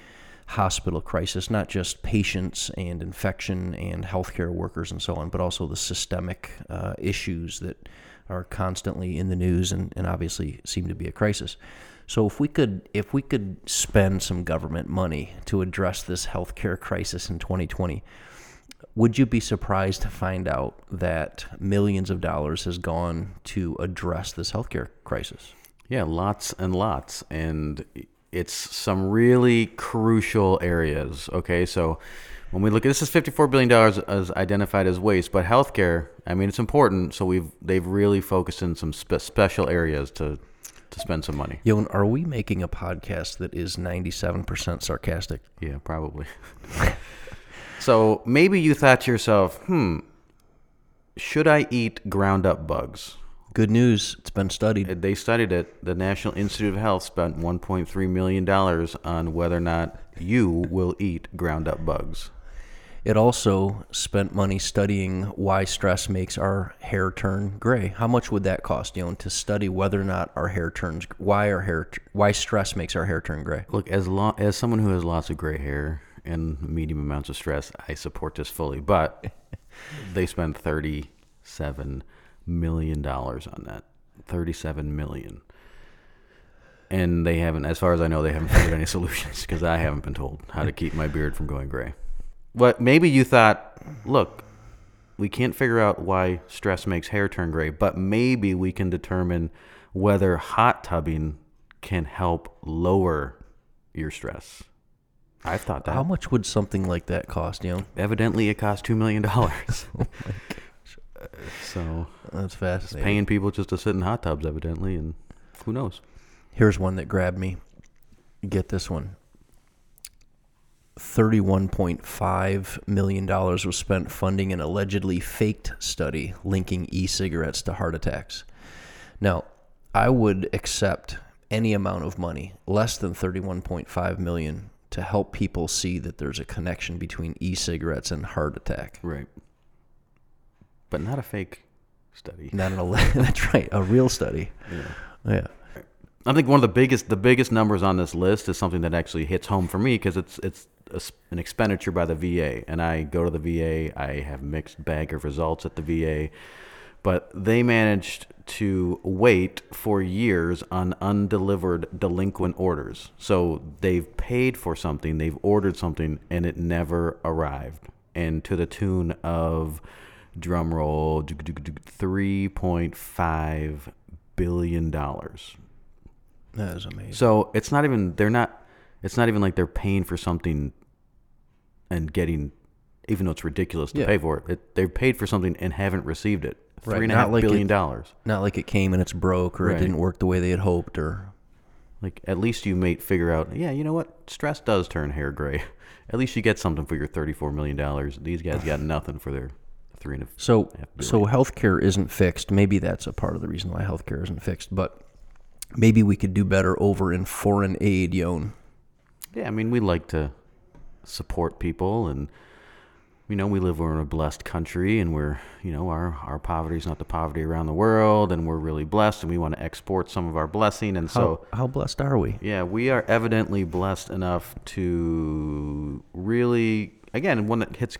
hospital 0.48 1.02
crisis, 1.02 1.50
not 1.50 1.68
just 1.68 2.04
patients 2.04 2.70
and 2.78 3.02
infection 3.02 3.74
and 3.76 4.06
healthcare 4.06 4.52
workers 4.52 4.92
and 4.92 5.02
so 5.02 5.16
on, 5.16 5.30
but 5.30 5.42
also 5.42 5.68
the 5.68 5.76
systemic 5.76 6.52
uh, 6.70 6.94
issues 7.00 7.60
that 7.60 7.90
are 8.30 8.44
constantly 8.44 9.18
in 9.18 9.30
the 9.30 9.36
news 9.36 9.72
and, 9.72 9.94
and 9.96 10.08
obviously 10.08 10.60
seem 10.66 10.88
to 10.88 10.96
be 10.96 11.08
a 11.08 11.12
crisis. 11.12 11.58
So 12.08 12.28
if 12.28 12.40
we 12.40 12.48
could 12.48 12.88
if 12.94 13.14
we 13.14 13.22
could 13.22 13.58
spend 13.66 14.22
some 14.22 14.44
government 14.44 14.88
money 14.88 15.34
to 15.46 15.62
address 15.62 16.04
this 16.04 16.28
healthcare 16.28 16.80
crisis 16.80 17.30
in 17.30 17.40
2020, 17.40 18.04
would 18.96 19.18
you 19.18 19.26
be 19.26 19.40
surprised 19.40 20.04
to 20.04 20.10
find 20.10 20.48
out 20.48 20.80
that 20.92 21.46
millions 21.60 22.10
of 22.10 22.22
dollars 22.22 22.66
has 22.66 22.78
gone 22.78 23.36
to 23.46 23.76
address 23.80 24.34
this 24.34 24.52
healthcare 24.52 24.90
crisis? 25.04 25.54
Yeah, 25.90 26.04
lots 26.04 26.54
and 26.54 26.76
lots. 26.76 27.24
And 27.30 27.84
it's 28.32 28.54
some 28.54 29.10
really 29.10 29.68
crucial 29.68 30.60
areas. 30.62 31.30
Okay, 31.32 31.66
so 31.66 32.00
when 32.52 32.62
we 32.62 32.70
look 32.70 32.86
at 32.86 32.90
this 32.90 33.02
is 33.02 33.10
$54 33.10 33.50
billion 33.50 33.72
as 34.08 34.32
identified 34.32 34.88
as 34.88 35.00
waste, 35.00 35.32
but 35.32 35.46
healthcare, 35.46 36.08
I 36.26 36.36
mean, 36.36 36.48
it's 36.48 36.60
important. 36.60 37.14
So 37.14 37.26
we've 37.26 37.52
they've 37.62 37.86
really 37.86 38.22
focused 38.22 38.62
in 38.62 38.76
some 38.76 38.94
spe- 38.94 39.20
special 39.20 39.68
areas 39.70 40.10
to, 40.12 40.40
to 40.92 41.00
spend 41.00 41.26
some 41.26 41.36
money. 41.36 41.60
Yon, 41.64 41.88
are 41.88 42.06
we 42.06 42.24
making 42.24 42.64
a 42.64 42.68
podcast 42.68 43.40
that 43.40 43.54
is 43.54 43.76
97% 43.76 44.84
sarcastic? 44.84 45.42
Yeah, 45.60 45.80
probably. 45.84 46.28
so 47.80 48.22
maybe 48.26 48.62
you 48.62 48.74
thought 48.74 49.02
to 49.02 49.12
yourself, 49.12 49.58
hmm, 49.66 50.00
should 51.18 51.48
I 51.48 51.68
eat 51.70 52.10
ground 52.10 52.46
up 52.46 52.68
bugs? 52.68 53.18
Good 53.56 53.72
news, 53.72 54.18
it's 54.20 54.32
been 54.32 54.50
studied. 54.50 55.02
They 55.02 55.16
studied 55.16 55.54
it. 55.54 55.82
The 55.82 55.96
National 55.96 56.38
Institute 56.38 56.74
of 56.74 56.80
Health 56.82 57.04
spent 57.04 57.40
$1.3 57.40 58.10
million 58.10 58.50
on 58.50 59.34
whether 59.34 59.56
or 59.56 59.62
not 59.62 59.98
you 60.20 60.66
will 60.70 60.94
eat 61.00 61.30
ground 61.38 61.70
up 61.70 61.86
bugs. 61.86 62.32
It 63.06 63.16
also 63.16 63.86
spent 63.92 64.36
money 64.36 64.60
studying 64.60 65.24
why 65.38 65.64
stress 65.64 66.10
makes 66.10 66.38
our 66.38 66.76
hair 66.82 67.12
turn 67.12 67.56
gray. 67.58 67.94
How 67.96 68.08
much 68.08 68.30
would 68.30 68.44
that 68.44 68.62
cost, 68.62 68.98
Yon, 68.98 69.16
to 69.16 69.30
study 69.30 69.70
whether 69.70 70.02
or 70.02 70.04
not 70.04 70.34
our 70.36 70.50
hair 70.50 70.70
turns 70.70 71.08
why 71.18 71.50
our 71.50 71.62
hair 71.62 71.90
why 72.12 72.34
stress 72.34 72.76
makes 72.76 72.94
our 72.94 73.06
hair 73.06 73.22
turn 73.22 73.46
gray? 73.46 73.64
Look, 73.70 73.90
as 73.90 74.06
long 74.06 74.34
as 74.38 74.58
someone 74.58 74.80
who 74.80 74.90
has 74.90 75.06
lots 75.06 75.30
of 75.30 75.38
gray 75.38 75.60
hair 75.60 76.02
and 76.26 76.62
medium 76.62 77.00
amounts 77.00 77.30
of 77.30 77.38
stress, 77.38 77.72
I 77.88 77.94
support 77.94 78.36
this 78.36 78.50
fully. 78.50 78.82
But 78.82 79.32
they 80.14 80.26
spent 80.26 80.58
thirty-seven 80.58 82.04
million 82.46 83.02
dollars 83.02 83.48
on 83.48 83.64
that. 83.66 83.84
Thirty-seven 84.26 84.96
million, 84.96 85.42
and 86.90 87.26
they 87.28 87.40
haven't, 87.40 87.66
as 87.66 87.78
far 87.78 87.94
as 87.94 88.02
I 88.02 88.08
know, 88.08 88.24
they 88.24 88.34
haven't 88.34 88.50
figured 88.50 88.74
any 88.74 88.86
solutions 88.98 89.42
because 89.42 89.62
I 89.62 89.78
haven't 89.78 90.04
been 90.04 90.14
told 90.14 90.42
how 90.52 90.64
to 90.64 90.72
keep 90.72 90.94
my 90.94 91.08
beard 91.08 91.36
from 91.36 91.48
going 91.48 91.70
gray. 91.70 91.94
But 92.56 92.80
maybe 92.80 93.10
you 93.10 93.24
thought, 93.24 93.78
look, 94.06 94.44
we 95.18 95.30
can't 95.30 95.56
figure 95.56 95.80
out 95.80 96.00
why 96.00 96.42
stress 96.48 96.88
makes 96.88 97.10
hair 97.10 97.28
turn 97.28 97.52
gray, 97.52 97.70
but 97.70 97.98
maybe 97.98 98.56
we 98.56 98.72
can 98.72 98.90
determine 98.90 99.50
whether 99.94 100.38
hot 100.38 100.84
tubbing 100.84 101.38
can 101.82 102.06
help 102.06 102.58
lower 102.66 103.36
your 103.94 104.12
stress. 104.12 104.64
I've 105.44 105.62
thought 105.62 105.86
that. 105.86 105.94
How 105.94 106.04
much 106.04 106.32
would 106.32 106.46
something 106.46 106.88
like 106.88 107.06
that 107.06 107.28
cost, 107.28 107.64
you 107.64 107.72
know? 107.72 107.86
Evidently, 107.96 108.50
it 108.50 108.56
cost 108.56 108.86
two 108.86 108.96
million 108.96 109.22
dollars. 109.22 109.86
Oh 109.98 110.06
so 111.64 112.08
That's 112.32 112.56
fascinating. 112.56 113.04
paying 113.04 113.26
people 113.26 113.52
just 113.52 113.70
to 113.70 113.78
sit 113.78 113.96
in 113.96 114.02
hot 114.02 114.24
tubs, 114.24 114.46
evidently, 114.46 114.96
and 114.96 115.14
who 115.66 115.74
knows? 115.74 116.02
Here's 116.52 116.80
one 116.80 116.96
that 116.96 117.08
grabbed 117.08 117.38
me. 117.38 117.58
Get 118.48 118.70
this 118.70 118.90
one. 118.90 119.16
$31.5 121.00 122.88
million 122.88 123.26
was 123.26 123.76
spent 123.78 124.12
funding 124.12 124.54
an 124.54 124.62
allegedly 124.62 125.20
faked 125.20 125.74
study 125.80 126.34
linking 126.46 126.88
e 126.92 127.06
cigarettes 127.06 127.62
to 127.64 127.74
heart 127.74 127.96
attacks. 127.96 128.46
Now, 129.20 129.44
I 129.94 130.10
would 130.10 130.50
accept 130.54 131.18
any 131.52 131.74
amount 131.74 132.06
of 132.06 132.18
money, 132.18 132.54
less 132.66 132.98
than 132.98 133.14
31.5 133.14 134.20
million, 134.20 134.70
to 134.92 135.02
help 135.02 135.34
people 135.34 135.68
see 135.68 136.00
that 136.00 136.18
there's 136.18 136.40
a 136.40 136.46
connection 136.46 136.98
between 136.98 137.36
e 137.42 137.56
cigarettes 137.56 138.12
and 138.12 138.26
heart 138.26 138.56
attack. 138.56 139.00
Right. 139.02 139.28
But 140.96 141.10
not 141.10 141.20
a 141.20 141.24
fake 141.24 141.64
study. 142.14 142.50
Not 142.54 142.72
an, 142.72 142.80
ele- 142.80 142.92
that's 143.16 143.54
right, 143.54 143.70
a 143.72 143.84
real 143.84 144.10
study. 144.10 144.52
Yeah. 144.72 145.34
yeah. 145.34 145.48
I 146.26 146.34
think 146.34 146.48
one 146.48 146.56
of 146.56 146.62
the 146.62 146.68
biggest 146.70 147.10
the 147.10 147.18
biggest 147.18 147.52
numbers 147.52 147.84
on 147.84 147.98
this 147.98 148.16
list 148.16 148.50
is 148.50 148.58
something 148.58 148.82
that 148.82 148.94
actually 148.94 149.26
hits 149.26 149.48
home 149.48 149.68
for 149.68 149.78
me 149.78 149.96
because 149.96 150.18
it's 150.18 150.40
it's 150.40 150.68
a 150.92 151.02
an 151.32 151.38
expenditure 151.38 151.92
by 151.92 152.06
the 152.06 152.16
VA, 152.16 152.68
and 152.68 152.82
I 152.82 153.04
go 153.04 153.24
to 153.24 153.30
the 153.30 153.40
VA. 153.40 154.00
I 154.00 154.22
have 154.22 154.42
mixed 154.42 154.84
bag 154.84 155.14
of 155.14 155.24
results 155.24 155.66
at 155.66 155.76
the 155.76 155.82
VA, 155.82 156.30
but 157.04 157.30
they 157.36 157.62
managed 157.62 158.26
to 158.46 159.00
wait 159.04 159.62
for 159.72 160.02
years 160.02 160.64
on 160.72 160.96
undelivered 161.02 161.88
delinquent 161.98 162.56
orders. 162.58 163.12
So 163.18 163.62
they've 163.82 164.16
paid 164.18 164.58
for 164.58 164.76
something, 164.76 165.18
they've 165.18 165.38
ordered 165.42 165.78
something, 165.78 166.20
and 166.30 166.46
it 166.46 166.58
never 166.58 167.18
arrived, 167.24 167.90
and 168.16 168.44
to 168.46 168.56
the 168.56 168.66
tune 168.66 169.16
of 169.24 169.82
drum 170.38 170.74
roll 170.74 171.24
three 171.86 172.50
point 172.50 172.96
five 172.96 173.90
billion 174.36 174.92
dollars. 174.92 175.56
That 176.54 176.78
is 176.78 176.86
amazing. 176.86 177.14
So 177.14 177.52
it's 177.54 177.72
not 177.72 177.86
even 177.86 178.16
they're 178.16 178.30
not 178.30 178.62
it's 179.04 179.18
not 179.18 179.28
even 179.28 179.42
like 179.42 179.56
they're 179.56 179.68
paying 179.68 180.04
for 180.04 180.18
something 180.18 180.74
and 181.90 182.12
getting 182.12 182.52
even 183.08 183.26
though 183.26 183.32
it's 183.32 183.44
ridiculous 183.44 183.92
to 183.92 184.00
Yeah. 184.00 184.06
pay 184.08 184.18
for 184.18 184.38
it, 184.38 184.50
it 184.50 184.76
they've 184.76 184.94
paid 184.94 185.18
for 185.18 185.28
something 185.28 185.56
and 185.58 185.74
haven't 185.74 186.06
received 186.06 186.44
it. 186.46 186.58
Right, 186.86 186.98
Three 186.98 187.06
and 187.06 187.12
a 187.12 187.16
half 187.16 187.32
like 187.32 187.42
billion 187.42 187.68
it- 187.68 187.70
dollars. 187.70 188.14
Not 188.26 188.42
like 188.42 188.58
it 188.58 188.68
came 188.68 188.94
and 188.94 189.02
it's 189.02 189.14
broke 189.14 189.60
or 189.60 189.66
Right. 189.66 189.78
it 189.78 189.80
didn't 189.80 189.98
work 189.98 190.20
the 190.20 190.26
way 190.26 190.40
they 190.40 190.50
had 190.52 190.60
hoped 190.60 190.98
or 190.98 191.30
Like 192.02 192.22
at 192.26 192.38
least 192.40 192.66
you 192.66 192.76
may 192.76 192.96
figure 192.96 193.32
out, 193.32 193.56
yeah, 193.56 193.72
you 193.72 193.84
know 193.84 193.94
what? 193.94 194.16
Stress 194.28 194.60
does 194.60 194.88
turn 194.88 195.12
hair 195.12 195.32
gray. 195.32 195.64
At 196.10 196.20
least 196.20 196.36
you 196.36 196.44
get 196.44 196.60
something 196.60 196.86
for 196.86 196.96
your 196.96 197.08
thirty-four 197.08 197.52
million 197.52 197.76
dollars. 197.76 198.20
These 198.22 198.44
guys 198.44 198.64
got 198.64 198.80
nothing 198.96 199.18
for 199.18 199.32
their 199.32 199.50
three 200.06 200.16
and 200.16 200.24
a 200.24 200.28
So, 200.38 200.72
so 201.02 201.26
healthcare 201.26 201.82
isn't 201.82 202.12
fixed. 202.12 202.52
Maybe 202.52 202.78
that's 202.78 203.08
a 203.08 203.14
part 203.14 203.36
of 203.36 203.42
the 203.42 203.48
reason 203.48 203.72
why 203.72 203.82
healthcare 203.82 204.24
isn't 204.24 204.44
fixed. 204.44 204.74
But 204.74 205.02
maybe 205.76 206.04
we 206.04 206.16
could 206.16 206.34
do 206.34 206.46
better 206.46 206.82
over 206.82 207.12
in 207.12 207.26
foreign 207.26 207.76
aid, 207.82 208.14
Yon. 208.14 208.54
Yeah, 209.34 209.48
I 209.48 209.50
mean, 209.50 209.72
we 209.72 209.80
like 209.80 210.08
to 210.10 210.32
support 211.04 211.60
people, 211.60 212.08
and 212.08 212.30
you 213.28 213.36
know, 213.36 213.48
we 213.48 213.60
live 213.60 213.80
in 213.80 214.00
a 214.00 214.06
blessed 214.06 214.46
country, 214.46 215.00
and 215.00 215.12
we're, 215.12 215.40
you 215.64 215.72
know, 215.72 215.90
our 215.90 216.16
our 216.24 216.38
poverty 216.38 216.78
is 216.78 216.86
not 216.86 217.00
the 217.00 217.06
poverty 217.06 217.42
around 217.42 217.66
the 217.66 217.74
world, 217.74 218.32
and 218.32 218.46
we're 218.46 218.58
really 218.58 218.84
blessed, 218.86 219.24
and 219.24 219.32
we 219.32 219.40
want 219.40 219.56
to 219.56 219.62
export 219.62 220.12
some 220.12 220.28
of 220.28 220.38
our 220.38 220.48
blessing, 220.48 220.96
and 220.96 221.10
so. 221.10 221.46
How, 221.52 221.58
how 221.58 221.68
blessed 221.68 222.00
are 222.00 222.18
we? 222.20 222.38
Yeah, 222.42 222.62
we 222.62 222.92
are 222.92 223.04
evidently 223.08 223.64
blessed 223.64 224.12
enough 224.12 224.54
to 224.66 226.04
really, 226.14 226.94
again, 227.14 227.48
one 227.48 227.60
that 227.60 227.76
hits 227.76 227.98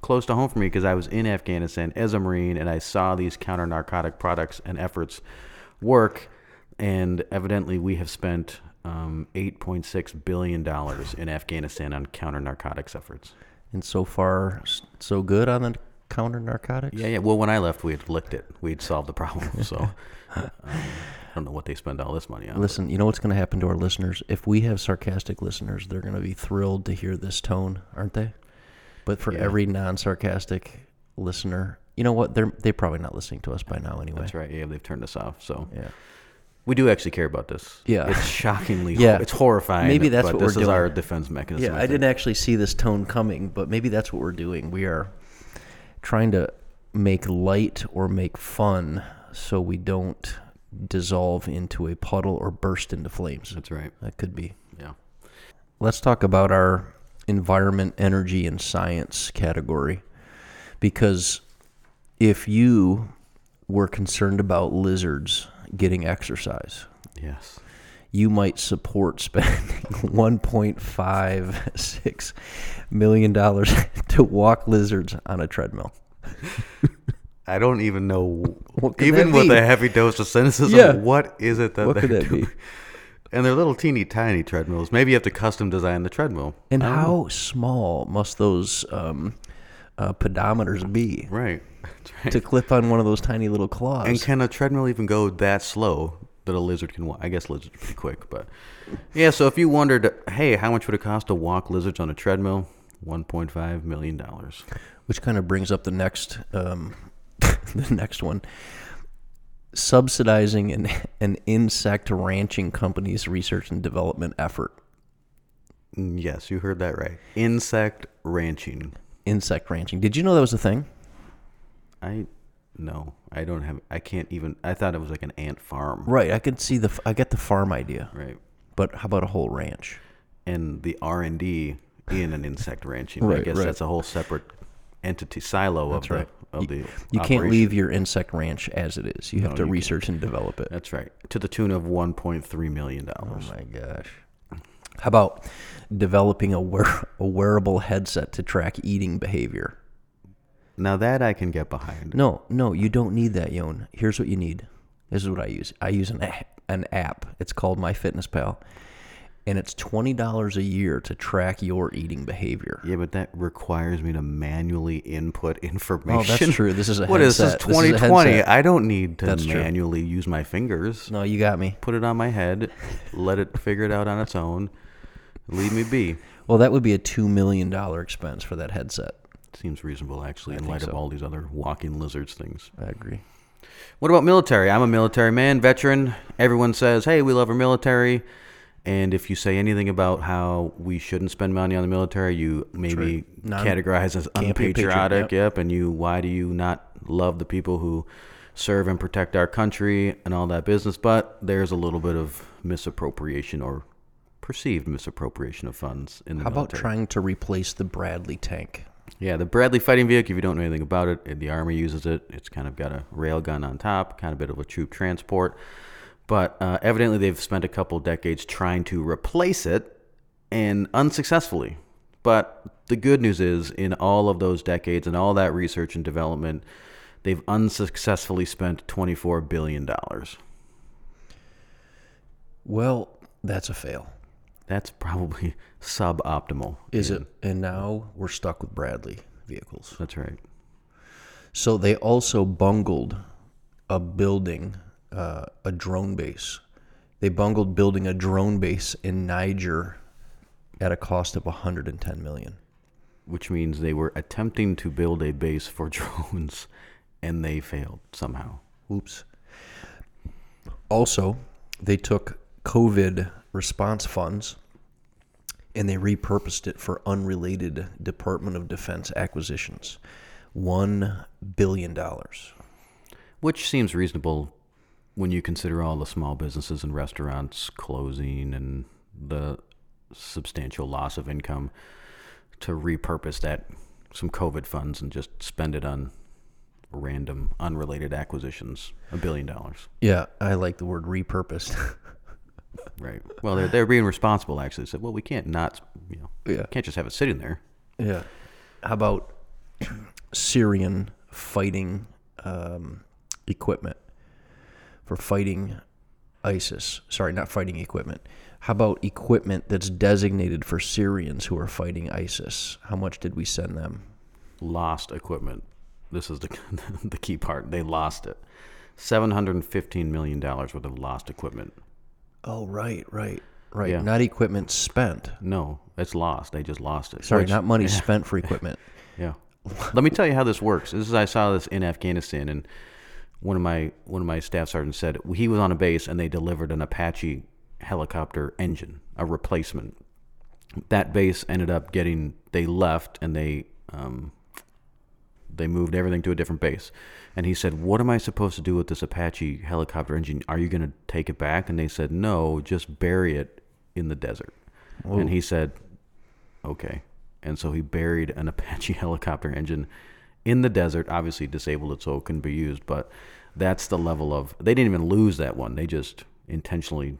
close 0.00 0.26
to 0.26 0.34
home 0.34 0.48
for 0.48 0.58
me 0.58 0.66
because 0.66 0.84
I 0.84 0.94
was 0.94 1.06
in 1.06 1.26
Afghanistan 1.26 1.92
as 1.96 2.14
a 2.14 2.20
Marine 2.20 2.56
and 2.56 2.68
I 2.68 2.78
saw 2.78 3.14
these 3.14 3.36
counter 3.36 3.66
narcotic 3.66 4.18
products 4.18 4.60
and 4.64 4.78
efforts 4.78 5.20
work. 5.80 6.28
And 6.78 7.24
evidently, 7.32 7.78
we 7.78 7.96
have 7.96 8.08
spent 8.08 8.60
um, 8.84 9.26
$8.6 9.34 10.24
billion 10.24 10.66
in 11.18 11.28
Afghanistan 11.28 11.92
on 11.92 12.06
counter 12.06 12.40
narcotics 12.40 12.94
efforts. 12.94 13.32
And 13.72 13.84
so 13.84 14.04
far, 14.04 14.62
so 15.00 15.22
good 15.22 15.48
on 15.48 15.62
the 15.62 15.74
counter 16.08 16.40
narcotics. 16.40 16.96
Yeah, 16.96 17.08
yeah. 17.08 17.18
Well, 17.18 17.36
when 17.36 17.50
I 17.50 17.58
left, 17.58 17.84
we 17.84 17.92
had 17.92 18.08
licked 18.08 18.32
it. 18.32 18.46
We'd 18.60 18.80
solved 18.80 19.08
the 19.08 19.12
problem. 19.12 19.62
So 19.62 19.90
um, 20.36 20.50
I 20.64 20.80
don't 21.34 21.44
know 21.44 21.50
what 21.50 21.66
they 21.66 21.74
spend 21.74 22.00
all 22.00 22.14
this 22.14 22.28
money 22.28 22.48
on. 22.48 22.60
Listen, 22.60 22.88
you 22.88 22.96
know 22.96 23.04
what's 23.04 23.18
going 23.18 23.30
to 23.30 23.36
happen 23.36 23.60
to 23.60 23.68
our 23.68 23.76
listeners? 23.76 24.22
If 24.28 24.46
we 24.46 24.62
have 24.62 24.80
sarcastic 24.80 25.42
listeners, 25.42 25.86
they're 25.86 26.00
going 26.00 26.14
to 26.14 26.20
be 26.20 26.32
thrilled 26.32 26.86
to 26.86 26.92
hear 26.92 27.16
this 27.16 27.40
tone, 27.40 27.82
aren't 27.94 28.14
they? 28.14 28.32
But 29.08 29.20
for 29.20 29.32
Yeah. 29.32 29.40
every 29.40 29.64
non-sarcastic 29.64 30.80
listener, 31.16 31.78
you 31.96 32.04
know 32.04 32.12
what? 32.12 32.34
They're 32.34 32.52
they're 32.60 32.74
probably 32.74 32.98
not 32.98 33.14
listening 33.14 33.40
to 33.40 33.52
us 33.52 33.62
by 33.62 33.78
now 33.78 34.00
anyway. 34.02 34.20
That's 34.20 34.34
right. 34.34 34.50
Yeah, 34.50 34.66
they've 34.66 34.82
turned 34.82 35.02
us 35.02 35.16
off. 35.16 35.42
So 35.42 35.66
Yeah. 35.74 35.88
we 36.66 36.74
do 36.74 36.90
actually 36.90 37.12
care 37.12 37.24
about 37.24 37.48
this. 37.48 37.80
Yeah. 37.86 38.06
it's 38.10 38.26
shockingly. 38.26 38.94
Yeah. 38.98 39.16
it's 39.18 39.32
horrifying. 39.32 39.88
Maybe 39.88 40.10
that's 40.10 40.26
but 40.28 40.34
what 40.34 40.40
we're 40.42 40.46
this 40.48 40.56
is 40.58 40.62
doing. 40.64 40.74
our 40.76 40.90
defense 40.90 41.30
mechanism. 41.30 41.72
Yeah, 41.74 41.80
I 41.80 41.86
didn't 41.86 42.04
actually 42.04 42.34
see 42.34 42.54
this 42.56 42.74
tone 42.74 43.06
coming, 43.06 43.48
but 43.48 43.70
maybe 43.70 43.88
that's 43.88 44.12
what 44.12 44.20
we're 44.20 44.32
doing. 44.32 44.70
We 44.70 44.84
are 44.84 45.08
trying 46.02 46.30
to 46.32 46.52
make 46.92 47.26
light 47.28 47.84
or 47.90 48.08
make 48.08 48.36
fun 48.36 49.02
so 49.32 49.58
we 49.58 49.78
don't 49.78 50.36
dissolve 50.86 51.48
into 51.48 51.88
a 51.88 51.96
puddle 51.96 52.34
or 52.34 52.50
burst 52.50 52.92
into 52.92 53.08
flames. 53.08 53.54
That's 53.54 53.70
right. 53.70 53.90
That 54.02 54.18
could 54.18 54.34
be. 54.34 54.52
Yeah. 54.78 54.92
Let's 55.80 56.00
talk 56.02 56.22
about 56.22 56.52
our 56.52 56.92
environment, 57.28 57.94
energy, 57.98 58.46
and 58.46 58.60
science 58.60 59.30
category. 59.30 60.02
Because 60.80 61.40
if 62.18 62.48
you 62.48 63.08
were 63.68 63.86
concerned 63.88 64.40
about 64.40 64.72
lizards 64.72 65.46
getting 65.76 66.04
exercise, 66.06 66.86
Yes. 67.22 67.60
you 68.10 68.28
might 68.30 68.58
support 68.58 69.20
spending 69.20 69.52
$1.56 70.02 72.32
million 72.90 73.34
to 74.08 74.24
walk 74.24 74.66
lizards 74.66 75.14
on 75.26 75.40
a 75.40 75.46
treadmill. 75.46 75.92
I 77.46 77.58
don't 77.58 77.80
even 77.80 78.06
know. 78.06 78.58
What 78.74 79.00
even 79.00 79.32
with 79.32 79.50
a 79.50 79.64
heavy 79.64 79.88
dose 79.88 80.18
of 80.20 80.26
cynicism, 80.26 80.78
Yeah. 80.78 80.92
what 80.92 81.34
is 81.38 81.58
it 81.58 81.74
that 81.76 81.86
What 81.86 81.94
they're 81.94 82.02
could 82.02 82.10
that 82.10 82.28
doing? 82.28 82.44
be? 82.44 82.50
And 83.30 83.44
they're 83.44 83.54
little 83.54 83.74
teeny 83.74 84.04
tiny 84.04 84.42
treadmills. 84.42 84.90
Maybe 84.90 85.10
you 85.10 85.16
have 85.16 85.22
to 85.24 85.30
custom 85.30 85.70
design 85.70 86.02
the 86.02 86.08
treadmill. 86.08 86.54
And 86.70 86.80
know. 86.80 86.88
how 86.88 87.28
small 87.28 88.06
must 88.06 88.38
those 88.38 88.84
um, 88.90 89.34
uh, 89.98 90.12
pedometers 90.14 90.90
be 90.90 91.26
Right. 91.30 91.62
Right. 92.24 92.32
to 92.32 92.40
clip 92.40 92.72
on 92.72 92.88
one 92.90 93.00
of 93.00 93.06
those 93.06 93.20
tiny 93.20 93.48
little 93.48 93.68
claws? 93.68 94.08
And 94.08 94.20
can 94.20 94.40
a 94.40 94.48
treadmill 94.48 94.88
even 94.88 95.04
go 95.06 95.28
that 95.28 95.62
slow 95.62 96.18
that 96.46 96.54
a 96.54 96.58
lizard 96.58 96.92
can 96.94 97.06
walk? 97.06 97.18
I 97.20 97.28
guess 97.28 97.50
lizards 97.50 97.74
are 97.74 97.78
pretty 97.78 97.94
quick, 97.94 98.30
but 98.30 98.48
yeah. 99.14 99.30
So 99.30 99.46
if 99.46 99.58
you 99.58 99.68
wondered, 99.68 100.14
hey, 100.30 100.56
how 100.56 100.70
much 100.70 100.86
would 100.86 100.94
it 100.94 101.02
cost 101.02 101.26
to 101.28 101.34
walk 101.34 101.70
lizards 101.70 102.00
on 102.00 102.08
a 102.08 102.14
treadmill? 102.14 102.66
One 103.00 103.24
point 103.24 103.50
five 103.50 103.84
million 103.84 104.16
dollars. 104.16 104.64
Which 105.06 105.20
kind 105.22 105.36
of 105.38 105.46
brings 105.46 105.70
up 105.70 105.84
the 105.84 105.90
next 105.90 106.38
um, 106.52 106.94
the 107.40 107.94
next 107.94 108.22
one. 108.22 108.42
Subsidizing 109.74 110.72
an, 110.72 110.88
an 111.20 111.36
insect 111.46 112.10
ranching 112.10 112.70
company's 112.70 113.28
research 113.28 113.70
and 113.70 113.82
development 113.82 114.34
effort. 114.38 114.72
Mm, 115.96 116.22
Yes, 116.22 116.50
you 116.50 116.58
heard 116.60 116.78
that 116.78 116.96
right. 116.98 117.18
Insect 117.36 118.06
ranching. 118.24 118.92
Insect 119.26 119.70
ranching. 119.70 120.00
Did 120.00 120.16
you 120.16 120.22
know 120.22 120.34
that 120.34 120.40
was 120.40 120.52
a 120.52 120.58
thing? 120.58 120.86
I 122.02 122.26
no, 122.80 123.12
I 123.32 123.42
don't 123.44 123.62
have. 123.62 123.80
I 123.90 123.98
can't 123.98 124.28
even. 124.30 124.54
I 124.62 124.72
thought 124.72 124.94
it 124.94 125.00
was 125.00 125.10
like 125.10 125.22
an 125.24 125.32
ant 125.36 125.60
farm. 125.60 126.04
Right. 126.06 126.30
I 126.30 126.38
could 126.38 126.60
see 126.60 126.78
the. 126.78 126.96
I 127.04 127.12
get 127.12 127.30
the 127.30 127.36
farm 127.36 127.72
idea, 127.72 128.08
Right. 128.14 128.38
but 128.76 128.94
how 128.94 129.06
about 129.06 129.24
a 129.24 129.26
whole 129.26 129.50
ranch? 129.50 129.98
And 130.46 130.82
the 130.84 130.96
R 131.02 131.22
and 131.22 131.38
D 131.40 131.76
in 132.10 132.32
an 132.32 132.44
insect 132.44 132.84
ranching. 132.84 133.24
I 133.24 133.26
Right, 133.26 133.44
guess 133.44 133.56
right. 133.56 133.64
that's 133.66 133.80
a 133.80 133.86
whole 133.86 134.04
separate 134.04 134.44
entity 135.04 135.40
silo 135.40 135.92
of 135.92 136.10
right. 136.10 136.28
the 136.52 136.56
of 136.58 136.68
the. 136.68 136.84
You 137.12 137.20
can't 137.20 137.48
leave 137.50 137.72
your 137.72 137.90
insect 137.90 138.32
ranch 138.32 138.68
as 138.70 138.96
it 138.98 139.06
is. 139.18 139.32
You 139.32 139.40
have 139.42 139.50
No, 139.50 139.56
to 139.56 139.62
you 139.62 139.66
can't. 139.66 139.72
research 139.72 140.08
and 140.08 140.20
develop 140.20 140.60
it. 140.60 140.68
That's 140.70 140.92
right. 140.92 141.12
To 141.30 141.38
the 141.38 141.48
tune 141.48 141.70
of 141.70 141.82
1.3 141.82 142.70
million 142.72 143.04
dollars. 143.06 143.50
Oh 143.50 143.54
my 143.56 143.62
gosh. 143.64 144.08
How 145.00 145.08
about 145.08 145.44
developing 145.96 146.52
a, 146.52 146.60
wear, 146.60 147.06
a 147.20 147.26
wearable 147.26 147.78
headset 147.80 148.32
to 148.32 148.42
track 148.42 148.76
eating 148.82 149.18
behavior? 149.18 149.78
Now 150.76 150.96
that 150.96 151.22
I 151.22 151.32
can 151.34 151.50
get 151.50 151.68
behind. 151.70 152.14
No, 152.14 152.42
no, 152.48 152.72
you 152.72 152.88
don't 152.88 153.14
need 153.14 153.32
that, 153.34 153.52
Yon. 153.52 153.88
Here's 153.92 154.18
what 154.18 154.28
you 154.28 154.36
need. 154.36 154.66
This 155.10 155.22
is 155.22 155.30
what 155.30 155.40
I 155.40 155.46
use. 155.46 155.72
I 155.80 155.88
use 155.90 156.10
an 156.10 156.22
a- 156.22 156.44
an 156.68 156.84
app. 156.92 157.26
It's 157.40 157.52
called 157.52 157.78
MyFitnessPal, 157.78 158.56
and 159.48 159.58
it's 159.58 159.72
twenty 159.72 160.12
dollars 160.12 160.56
a 160.58 160.62
year 160.62 161.00
to 161.00 161.14
track 161.14 161.62
your 161.62 161.92
eating 161.94 162.24
behavior. 162.24 162.80
Yeah, 162.84 162.96
but 162.96 163.12
that 163.12 163.30
requires 163.32 164.02
me 164.02 164.12
to 164.12 164.20
manually 164.20 164.98
input 164.98 165.58
information. 165.62 166.34
Oh, 166.34 166.36
that's 166.36 166.54
true. 166.54 166.72
This 166.74 166.88
is 166.90 167.00
a 167.00 167.06
what 167.06 167.22
is 167.22 167.38
this? 167.38 167.52
headset. 167.52 167.70
Is 167.70 167.76
a 167.78 167.92
2020. 167.98 168.42
I 168.42 168.60
don't 168.60 168.86
need 168.86 169.18
to 169.20 169.26
That's 169.26 169.46
true. 169.46 169.54
manually 169.54 170.04
use 170.04 170.26
my 170.26 170.44
fingers. 170.44 171.10
No, 171.10 171.22
you 171.22 171.38
got 171.38 171.58
me. 171.58 171.76
Put 171.80 171.94
it 171.94 172.04
on 172.04 172.16
my 172.18 172.28
head, 172.28 172.70
let 173.14 173.38
it 173.38 173.58
figure 173.58 173.84
it 173.84 173.90
out 173.90 174.06
on 174.06 174.20
its 174.20 174.36
own. 174.36 174.68
Leave 175.48 175.72
me 175.72 175.82
be. 175.82 176.16
Well, 176.46 176.58
that 176.58 176.70
would 176.70 176.82
be 176.82 176.92
a 176.92 176.98
two 176.98 177.26
million 177.26 177.70
dollar 177.70 178.02
expense 178.02 178.44
for 178.44 178.56
that 178.56 178.72
headset. 178.72 179.14
Seems 179.54 179.82
reasonable, 179.82 180.22
actually, 180.24 180.56
in 180.56 180.60
think 180.60 180.70
light 180.70 180.82
of 180.82 180.94
all 180.94 181.08
these 181.08 181.22
other 181.22 181.48
walking 181.50 181.98
lizards 181.98 182.34
things. 182.34 182.70
I 182.78 182.84
agree. 182.84 183.22
What 183.98 184.10
about 184.10 184.24
military? 184.24 184.70
I'm 184.70 184.82
a 184.82 184.86
military 184.86 185.32
man, 185.32 185.60
veteran. 185.60 186.14
Everyone 186.38 186.74
says, 186.74 187.06
hey, 187.06 187.22
we 187.22 187.32
love 187.32 187.48
our 187.48 187.54
military. 187.54 188.22
And 188.84 189.12
if 189.12 189.28
you 189.28 189.36
say 189.36 189.58
anything 189.58 189.88
about 189.88 190.22
how 190.22 190.72
we 190.78 190.98
shouldn't 190.98 191.30
spend 191.30 191.54
money 191.54 191.76
on 191.76 191.82
the 191.82 191.88
military, 191.88 192.34
you 192.34 192.66
maybe 192.72 193.24
categorize 193.44 194.16
as 194.16 194.28
can't 194.34 194.56
be 194.56 194.64
a 194.64 194.68
patriot, 194.68 194.86
unpatriotic. 194.86 195.32
yep. 195.32 195.32
Yep. 195.32 195.58
And 195.58 195.72
you, 195.72 195.90
why 195.90 196.20
do 196.20 196.28
you 196.28 196.54
not 196.54 196.88
love 197.06 197.38
the 197.38 197.44
people 197.44 197.78
who 197.78 198.06
serve 198.54 198.88
and 198.88 198.98
protect 198.98 199.36
our 199.36 199.46
country 199.46 200.16
and 200.24 200.32
all 200.32 200.46
that 200.46 200.64
business? 200.64 200.96
But 200.96 201.38
there's 201.42 201.70
a 201.70 201.76
little 201.76 202.00
bit 202.00 202.16
of 202.16 202.46
misappropriation 202.62 203.60
or 203.60 203.84
perceived 204.40 204.88
misappropriation 204.88 205.68
of 205.68 205.76
funds 205.76 206.22
in 206.26 206.38
the 206.38 206.44
How 206.44 206.50
about 206.50 206.70
trying 206.70 207.06
to 207.08 207.20
replace 207.20 207.74
the 207.74 207.84
Bradley 207.84 208.36
tank? 208.36 208.86
Yeah, 209.18 209.36
the 209.36 209.44
Bradley 209.44 209.78
fighting 209.78 210.08
vehicle, 210.08 210.32
if 210.32 210.36
you 210.36 210.40
don't 210.40 210.56
know 210.56 210.62
anything 210.62 210.82
about 210.82 211.08
it, 211.08 211.38
the 211.40 211.50
Army 211.50 211.76
uses 211.76 212.06
it. 212.06 212.22
It's 212.30 212.48
kind 212.48 212.66
of 212.66 212.76
got 212.76 212.92
a 212.92 213.04
rail 213.10 213.40
gun 213.40 213.64
on 213.64 213.76
top, 213.76 214.18
kind 214.18 214.32
of 214.32 214.38
a 214.38 214.40
bit 214.40 214.50
of 214.50 214.58
a 214.58 214.64
troop 214.64 214.90
transport. 214.90 215.56
But 216.28 216.56
uh, 216.60 216.78
evidently, 216.82 217.18
they've 217.18 217.40
spent 217.40 217.64
a 217.64 217.68
couple 217.68 217.98
decades 217.98 218.44
trying 218.44 218.84
to 218.84 219.02
replace 219.02 219.66
it 219.66 219.98
and 220.52 220.86
unsuccessfully. 220.94 221.78
But 222.22 222.64
the 222.86 222.96
good 222.96 223.20
news 223.20 223.40
is, 223.40 223.70
in 223.70 223.94
all 223.94 224.28
of 224.28 224.38
those 224.38 224.62
decades 224.62 225.06
and 225.06 225.16
all 225.16 225.34
that 225.34 225.52
research 225.52 225.96
and 225.96 226.04
development, 226.04 226.62
they've 227.22 227.40
unsuccessfully 227.48 228.44
spent 228.44 228.86
$24 228.86 229.48
billion. 229.48 229.88
Well, 232.64 233.08
that's 233.42 233.70
a 233.70 233.74
fail. 233.74 234.12
That's 234.66 234.90
probably 234.90 235.54
suboptimal. 235.80 236.76
Is 236.92 237.10
it? 237.10 237.26
And 237.42 237.62
now 237.62 238.10
we're 238.14 238.28
stuck 238.28 238.60
with 238.60 238.74
Bradley 238.74 239.20
vehicles. 239.46 239.96
That's 239.98 240.16
right. 240.16 240.38
So 241.54 241.78
they 241.78 241.96
also 241.96 242.44
bungled 242.44 243.16
a 243.88 243.98
building, 243.98 244.76
uh, 245.12 245.46
a 245.64 245.72
drone 245.72 246.16
base. 246.16 246.60
They 247.20 247.28
bungled 247.28 247.74
building 247.74 248.06
a 248.06 248.14
drone 248.14 248.58
base 248.60 248.94
in 249.02 249.26
Niger 249.26 249.98
at 250.80 250.92
a 250.92 250.96
cost 250.96 251.36
of 251.36 251.44
110 251.46 252.22
million. 252.22 252.56
which 253.26 253.50
means 253.50 253.80
they 253.80 253.92
were 253.92 254.12
attempting 254.16 254.74
to 254.76 254.90
build 254.90 255.22
a 255.22 255.32
base 255.32 255.66
for 255.66 255.88
drones 255.90 256.66
and 257.22 257.44
they 257.44 257.60
failed 257.60 258.00
somehow. 258.12 258.58
Oops. 258.90 259.24
Also, 260.88 261.36
they 261.80 261.96
took 261.96 262.38
COVID 262.64 263.30
response 263.52 264.06
funds 264.06 264.56
and 265.74 265.88
they 265.88 265.96
repurposed 265.96 266.66
it 266.66 266.80
for 266.80 267.02
unrelated 267.06 267.86
Department 268.02 268.56
of 268.56 268.66
Defense 268.68 269.12
acquisitions. 269.14 269.98
$1 270.56 271.24
billion. 271.56 271.96
Which 273.40 273.68
seems 273.68 273.94
reasonable 273.94 274.52
when 275.18 275.32
you 275.32 275.42
consider 275.42 275.82
all 275.82 275.96
the 275.96 276.06
small 276.06 276.36
businesses 276.36 276.84
and 276.84 276.94
restaurants 276.94 277.70
closing 277.70 278.54
and 278.54 278.84
the 279.20 279.58
substantial 280.14 280.88
loss 280.88 281.18
of 281.18 281.28
income 281.28 281.72
to 282.60 282.70
repurpose 282.70 283.40
that 283.40 283.68
some 284.14 284.30
COVID 284.30 284.64
funds 284.64 285.02
and 285.02 285.10
just 285.10 285.42
spend 285.42 285.74
it 285.74 285.84
on 285.84 286.12
random 286.92 287.50
unrelated 287.58 288.12
acquisitions. 288.14 288.92
A 289.10 289.16
billion 289.16 289.44
dollars. 289.44 289.88
Yeah, 290.00 290.26
I 290.40 290.54
like 290.54 290.78
the 290.78 290.84
word 290.84 291.04
repurposed. 291.04 291.76
Right. 293.00 293.22
Well, 293.42 293.56
they're, 293.56 293.68
they're 293.68 293.86
being 293.86 294.04
responsible 294.04 294.60
actually. 294.60 294.84
They 294.84 294.90
said, 294.90 295.02
well, 295.02 295.12
we 295.12 295.22
can't 295.22 295.46
not, 295.46 295.80
you 296.10 296.16
know, 296.20 296.30
Yeah. 296.46 296.66
can't 296.70 296.84
just 296.84 296.96
have 296.96 297.06
it 297.06 297.12
sitting 297.12 297.38
there. 297.38 297.60
Yeah. 297.98 298.22
How 298.82 298.94
about 298.94 299.32
Syrian 300.32 301.10
fighting 301.28 302.06
um, 302.44 303.04
equipment 303.46 303.96
for 305.08 305.16
fighting 305.16 305.80
ISIS? 306.44 307.00
Sorry, 307.08 307.32
not 307.32 307.48
fighting 307.48 307.76
equipment. 307.76 308.20
How 308.60 308.72
about 308.72 309.02
equipment 309.02 309.64
that's 309.68 309.88
designated 309.88 310.64
for 310.64 310.78
Syrians 310.78 311.46
who 311.46 311.58
are 311.58 311.66
fighting 311.66 312.10
ISIS? 312.10 312.76
How 312.82 312.96
much 312.96 313.18
did 313.18 313.34
we 313.34 313.44
send 313.44 313.76
them? 313.76 314.02
lost 314.60 315.12
equipment. 315.12 315.62
This 316.10 316.30
is 316.30 316.40
the 316.40 316.48
the 317.04 317.16
key 317.16 317.36
part. 317.36 317.70
They 317.70 317.82
lost 317.82 318.26
it. 318.26 318.36
Seven 318.96 319.30
hundred 319.30 319.54
and 319.54 319.64
fifteen 319.64 320.10
million 320.10 320.40
dollars 320.40 320.74
worth 320.74 320.84
of 320.84 320.98
lost 320.98 321.30
equipment. 321.30 321.72
Oh, 322.42 322.66
right, 322.66 323.06
right, 323.12 323.40
right. 323.72 323.90
Yeah. 323.90 324.02
Not 324.02 324.20
equipment 324.20 324.72
spent. 324.72 325.30
No, 325.40 325.78
it's 325.96 326.14
lost. 326.16 326.52
They 326.52 326.64
just 326.64 326.80
lost 326.80 327.14
it. 327.14 327.24
Sorry, 327.24 327.42
Which- 327.42 327.50
not 327.50 327.62
money 327.64 327.86
spent 328.02 328.26
for 328.26 328.36
equipment. 328.36 328.78
Yeah. 329.16 329.34
Let 329.94 330.02
me 330.02 330.10
tell 330.10 330.26
you 330.26 330.34
how 330.34 330.42
this 330.44 330.60
works. 330.60 330.90
This 330.90 331.06
is 331.06 331.14
I 331.14 331.24
saw 331.26 331.52
this 331.52 331.68
in 331.68 331.84
Afghanistan, 331.84 332.48
and 332.48 332.66
one 333.40 333.56
of 333.56 333.62
my 333.62 333.92
one 334.04 334.20
of 334.20 334.26
my 334.26 334.40
staff 334.40 334.68
sergeants 334.68 334.98
said 334.98 335.18
he 335.34 335.48
was 335.48 335.60
on 335.60 335.72
a 335.72 335.76
base 335.76 336.08
and 336.08 336.18
they 336.18 336.28
delivered 336.28 336.72
an 336.72 336.82
Apache 336.82 337.44
helicopter 337.80 338.54
engine, 338.58 339.00
a 339.16 339.24
replacement. 339.24 339.96
That 340.88 341.12
base 341.12 341.44
ended 341.48 341.70
up 341.70 341.92
getting 341.92 342.34
they 342.52 342.66
left 342.66 343.18
and 343.22 343.34
they 343.34 343.66
um, 343.92 344.32
they 345.54 345.66
moved 345.66 345.94
everything 345.94 346.22
to 346.22 346.30
a 346.30 346.34
different 346.34 346.60
base. 346.60 346.90
And 347.36 347.46
he 347.46 347.54
said, 347.54 347.80
"What 347.80 348.00
am 348.00 348.10
I 348.10 348.18
supposed 348.18 348.56
to 348.56 348.62
do 348.62 348.74
with 348.74 348.88
this 348.88 349.02
Apache 349.02 349.58
helicopter 349.58 350.16
engine? 350.16 350.42
Are 350.48 350.58
you 350.58 350.68
going 350.68 350.82
to 350.82 350.92
take 351.06 351.30
it 351.30 351.38
back?" 351.38 351.68
And 351.68 351.78
they 351.78 351.88
said, 351.88 352.10
"No, 352.10 352.60
just 352.60 352.98
bury 352.98 353.36
it 353.36 353.62
in 353.94 354.08
the 354.08 354.16
desert." 354.16 354.52
And 355.20 355.30
he 355.30 355.40
said, 355.40 355.72
"Okay." 356.64 357.02
And 357.42 357.56
so 357.58 357.70
he 357.70 357.80
buried 357.80 358.30
an 358.30 358.48
Apache 358.48 358.92
helicopter 358.94 359.50
engine 359.50 359.86
in 360.48 360.62
the 360.62 360.68
desert, 360.68 361.08
obviously 361.08 361.46
disabled 361.46 361.92
it 361.92 362.02
so 362.02 362.16
it 362.16 362.24
couldn't 362.24 362.40
be 362.40 362.54
used, 362.54 362.86
but 362.86 363.10
that's 363.56 363.86
the 363.86 363.98
level 363.98 364.32
of 364.32 364.54
they 364.58 364.74
didn't 364.74 364.92
even 364.92 365.08
lose 365.08 365.36
that 365.36 365.56
one. 365.56 365.74
They 365.74 365.86
just 365.86 366.24
intentionally 366.46 367.18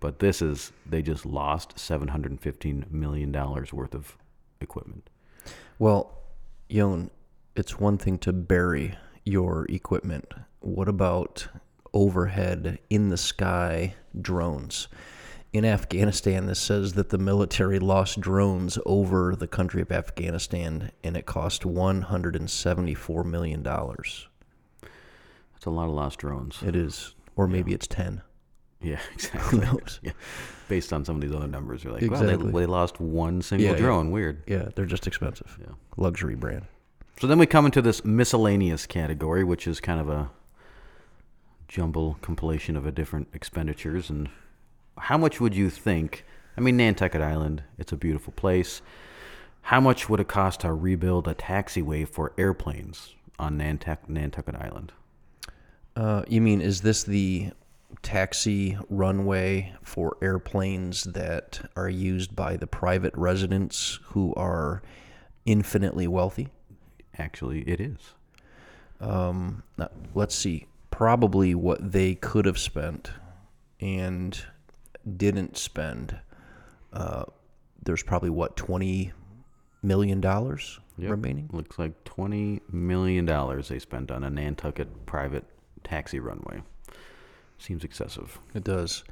but 0.00 0.20
this 0.20 0.40
is 0.40 0.72
they 0.86 1.02
just 1.02 1.26
lost 1.26 1.78
715 1.78 2.86
million 2.90 3.32
dollars 3.32 3.72
worth 3.72 3.94
of 3.94 4.16
equipment. 4.60 5.08
Well, 5.78 6.12
Yon, 6.68 7.10
it's 7.56 7.78
one 7.80 7.98
thing 7.98 8.18
to 8.18 8.32
bury 8.32 8.96
your 9.24 9.66
equipment. 9.68 10.32
What 10.60 10.88
about 10.88 11.48
overhead, 11.92 12.78
in 12.90 13.08
the 13.08 13.16
sky 13.16 13.94
drones? 14.20 14.88
In 15.52 15.64
Afghanistan, 15.64 16.46
this 16.46 16.60
says 16.60 16.92
that 16.92 17.08
the 17.08 17.18
military 17.18 17.78
lost 17.78 18.20
drones 18.20 18.78
over 18.84 19.34
the 19.34 19.46
country 19.46 19.80
of 19.80 19.90
Afghanistan 19.90 20.90
and 21.02 21.16
it 21.16 21.24
cost 21.24 21.62
$174 21.62 23.24
million. 23.24 23.62
That's 23.62 24.26
a 25.64 25.70
lot 25.70 25.88
of 25.88 25.94
lost 25.94 26.18
drones. 26.18 26.62
It 26.62 26.76
is, 26.76 27.14
or 27.34 27.48
maybe 27.48 27.72
it's 27.72 27.86
10. 27.86 28.20
Yeah, 28.80 29.00
exactly. 29.14 29.40
Who 29.40 29.58
knows? 29.64 30.00
Yeah. 30.02 30.12
Based 30.68 30.92
on 30.92 31.04
some 31.04 31.16
of 31.16 31.22
these 31.22 31.34
other 31.34 31.48
numbers, 31.48 31.82
you're 31.82 31.94
like, 31.94 32.08
well, 32.10 32.22
they, 32.22 32.36
they 32.36 32.66
lost 32.66 33.00
one 33.00 33.40
single 33.40 33.66
Yeah, 33.66 33.72
yeah. 33.72 33.78
drone. 33.78 34.10
Weird. 34.10 34.42
Yeah, 34.46 34.68
they're 34.74 34.84
just 34.84 35.06
expensive. 35.06 35.58
Yeah. 35.60 35.72
Luxury 35.96 36.34
brand. 36.34 36.66
So 37.20 37.26
then 37.26 37.38
we 37.38 37.46
come 37.46 37.64
into 37.64 37.80
this 37.82 38.04
miscellaneous 38.04 38.86
category, 38.86 39.42
which 39.44 39.66
is 39.66 39.80
kind 39.80 40.00
of 40.00 40.08
a 40.10 40.30
jumble 41.66 42.18
compilation 42.20 42.76
of 42.76 42.86
a 42.86 42.92
different 42.92 43.28
expenditures. 43.32 44.10
And 44.10 44.28
how 45.00 45.18
much 45.18 45.40
would 45.40 45.54
you 45.54 45.70
think? 45.70 46.24
I 46.56 46.60
mean, 46.60 46.76
Nantucket 46.76 47.20
Island, 47.20 47.62
it's 47.78 47.92
a 47.92 47.96
beautiful 47.96 48.32
place. 48.32 48.82
How 49.62 49.80
much 49.80 50.08
would 50.08 50.20
it 50.20 50.28
cost 50.28 50.60
to 50.60 50.72
rebuild 50.72 51.28
a 51.28 51.34
taxiway 51.34 52.08
for 52.08 52.32
airplanes 52.38 53.14
on 53.38 53.58
Nantuck, 53.58 54.08
Nantucket 54.08 54.56
Island? 54.56 54.92
Uh, 55.94 56.22
you 56.28 56.40
mean, 56.40 56.60
is 56.60 56.80
this 56.80 57.02
the 57.02 57.50
taxi 58.02 58.78
runway 58.88 59.74
for 59.82 60.16
airplanes 60.22 61.04
that 61.04 61.60
are 61.76 61.88
used 61.88 62.34
by 62.34 62.56
the 62.56 62.66
private 62.66 63.14
residents 63.16 63.98
who 64.04 64.34
are 64.34 64.82
infinitely 65.44 66.06
wealthy? 66.06 66.48
Actually, 67.18 67.60
it 67.62 67.80
is. 67.80 67.98
Um, 69.00 69.62
now, 69.76 69.90
let's 70.14 70.34
see. 70.34 70.66
Probably 70.90 71.54
what 71.54 71.92
they 71.92 72.14
could 72.14 72.46
have 72.46 72.58
spent 72.58 73.10
and 73.80 74.44
didn't 75.16 75.56
spend. 75.56 76.18
Uh, 76.92 77.24
there's 77.82 78.02
probably 78.02 78.30
what 78.30 78.56
twenty 78.56 79.12
million 79.82 80.20
dollars 80.20 80.80
Yep. 80.98 81.10
remaining. 81.12 81.48
Looks 81.52 81.78
like 81.78 81.92
$20 82.02 82.60
million 82.72 83.24
they 83.68 83.78
spent 83.78 84.10
on 84.10 84.24
a 84.24 84.30
Nantucket 84.30 85.06
private 85.06 85.44
taxi 85.84 86.18
runway. 86.18 86.60
Seems 87.58 87.84
excessive. 87.84 88.40
It 88.52 88.64
does. 88.64 89.04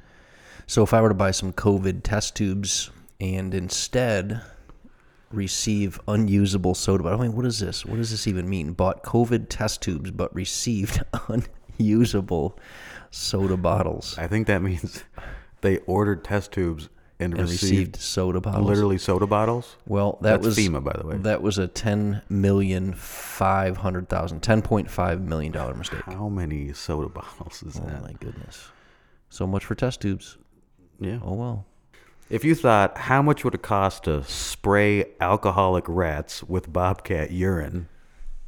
So 0.65 0.83
if 0.83 0.93
I 0.93 0.99
were 0.99 1.07
to 1.07 1.15
buy 1.15 1.31
some 1.31 1.53
COVID 1.53 2.03
test 2.03 2.35
tubes 2.35 2.91
and 3.21 3.53
instead 3.53 4.41
receive 5.31 5.97
unusable 6.09 6.75
soda 6.75 7.03
bottles, 7.03 7.21
I 7.21 7.23
mean, 7.27 7.35
what 7.37 7.45
is 7.45 7.59
this? 7.59 7.85
What 7.85 7.95
does 7.95 8.11
this 8.11 8.27
even 8.27 8.49
mean? 8.49 8.73
Bought 8.73 9.01
COVID 9.03 9.45
test 9.47 9.81
tubes 9.81 10.11
but 10.11 10.35
received 10.35 11.01
unusable 11.79 12.59
soda 13.11 13.55
bottles 13.55 14.17
I 14.17 14.27
think 14.27 14.47
that 14.47 14.61
means 14.61 15.01
they 15.61 15.77
ordered 15.79 16.23
test 16.23 16.51
tubes 16.51 16.89
and, 17.19 17.33
and 17.33 17.41
received, 17.43 17.63
received 17.71 17.95
soda 17.97 18.39
bottles. 18.39 18.67
literally 18.67 18.97
soda 18.97 19.25
bottles. 19.25 19.75
Well, 19.87 20.19
that 20.21 20.41
That's 20.41 20.45
was 20.45 20.57
FEMA, 20.57 20.83
by 20.83 20.93
the 20.99 21.07
way. 21.07 21.17
That 21.17 21.41
was 21.41 21.57
a 21.57 21.67
ten 21.67 22.21
million 22.29 22.93
five 22.93 23.77
hundred 23.77 24.07
thousand, 24.09 24.41
ten 24.41 24.61
point 24.61 24.89
five 24.89 25.21
million 25.21 25.51
dollar 25.51 25.73
mistake. 25.73 26.03
How 26.05 26.29
many 26.29 26.73
soda 26.73 27.09
bottles 27.09 27.63
is 27.63 27.77
Oh 27.77 27.85
that? 27.85 28.01
my 28.03 28.13
goodness! 28.19 28.69
So 29.29 29.47
much 29.47 29.65
for 29.65 29.75
test 29.75 30.01
tubes. 30.01 30.37
Yeah. 30.99 31.19
Oh 31.23 31.33
well. 31.33 31.65
If 32.29 32.43
you 32.43 32.55
thought 32.55 32.97
how 32.97 33.21
much 33.21 33.43
would 33.45 33.55
it 33.55 33.61
cost 33.61 34.03
to 34.03 34.23
spray 34.25 35.05
alcoholic 35.21 35.85
rats 35.87 36.43
with 36.43 36.71
bobcat 36.71 37.31
urine, 37.31 37.87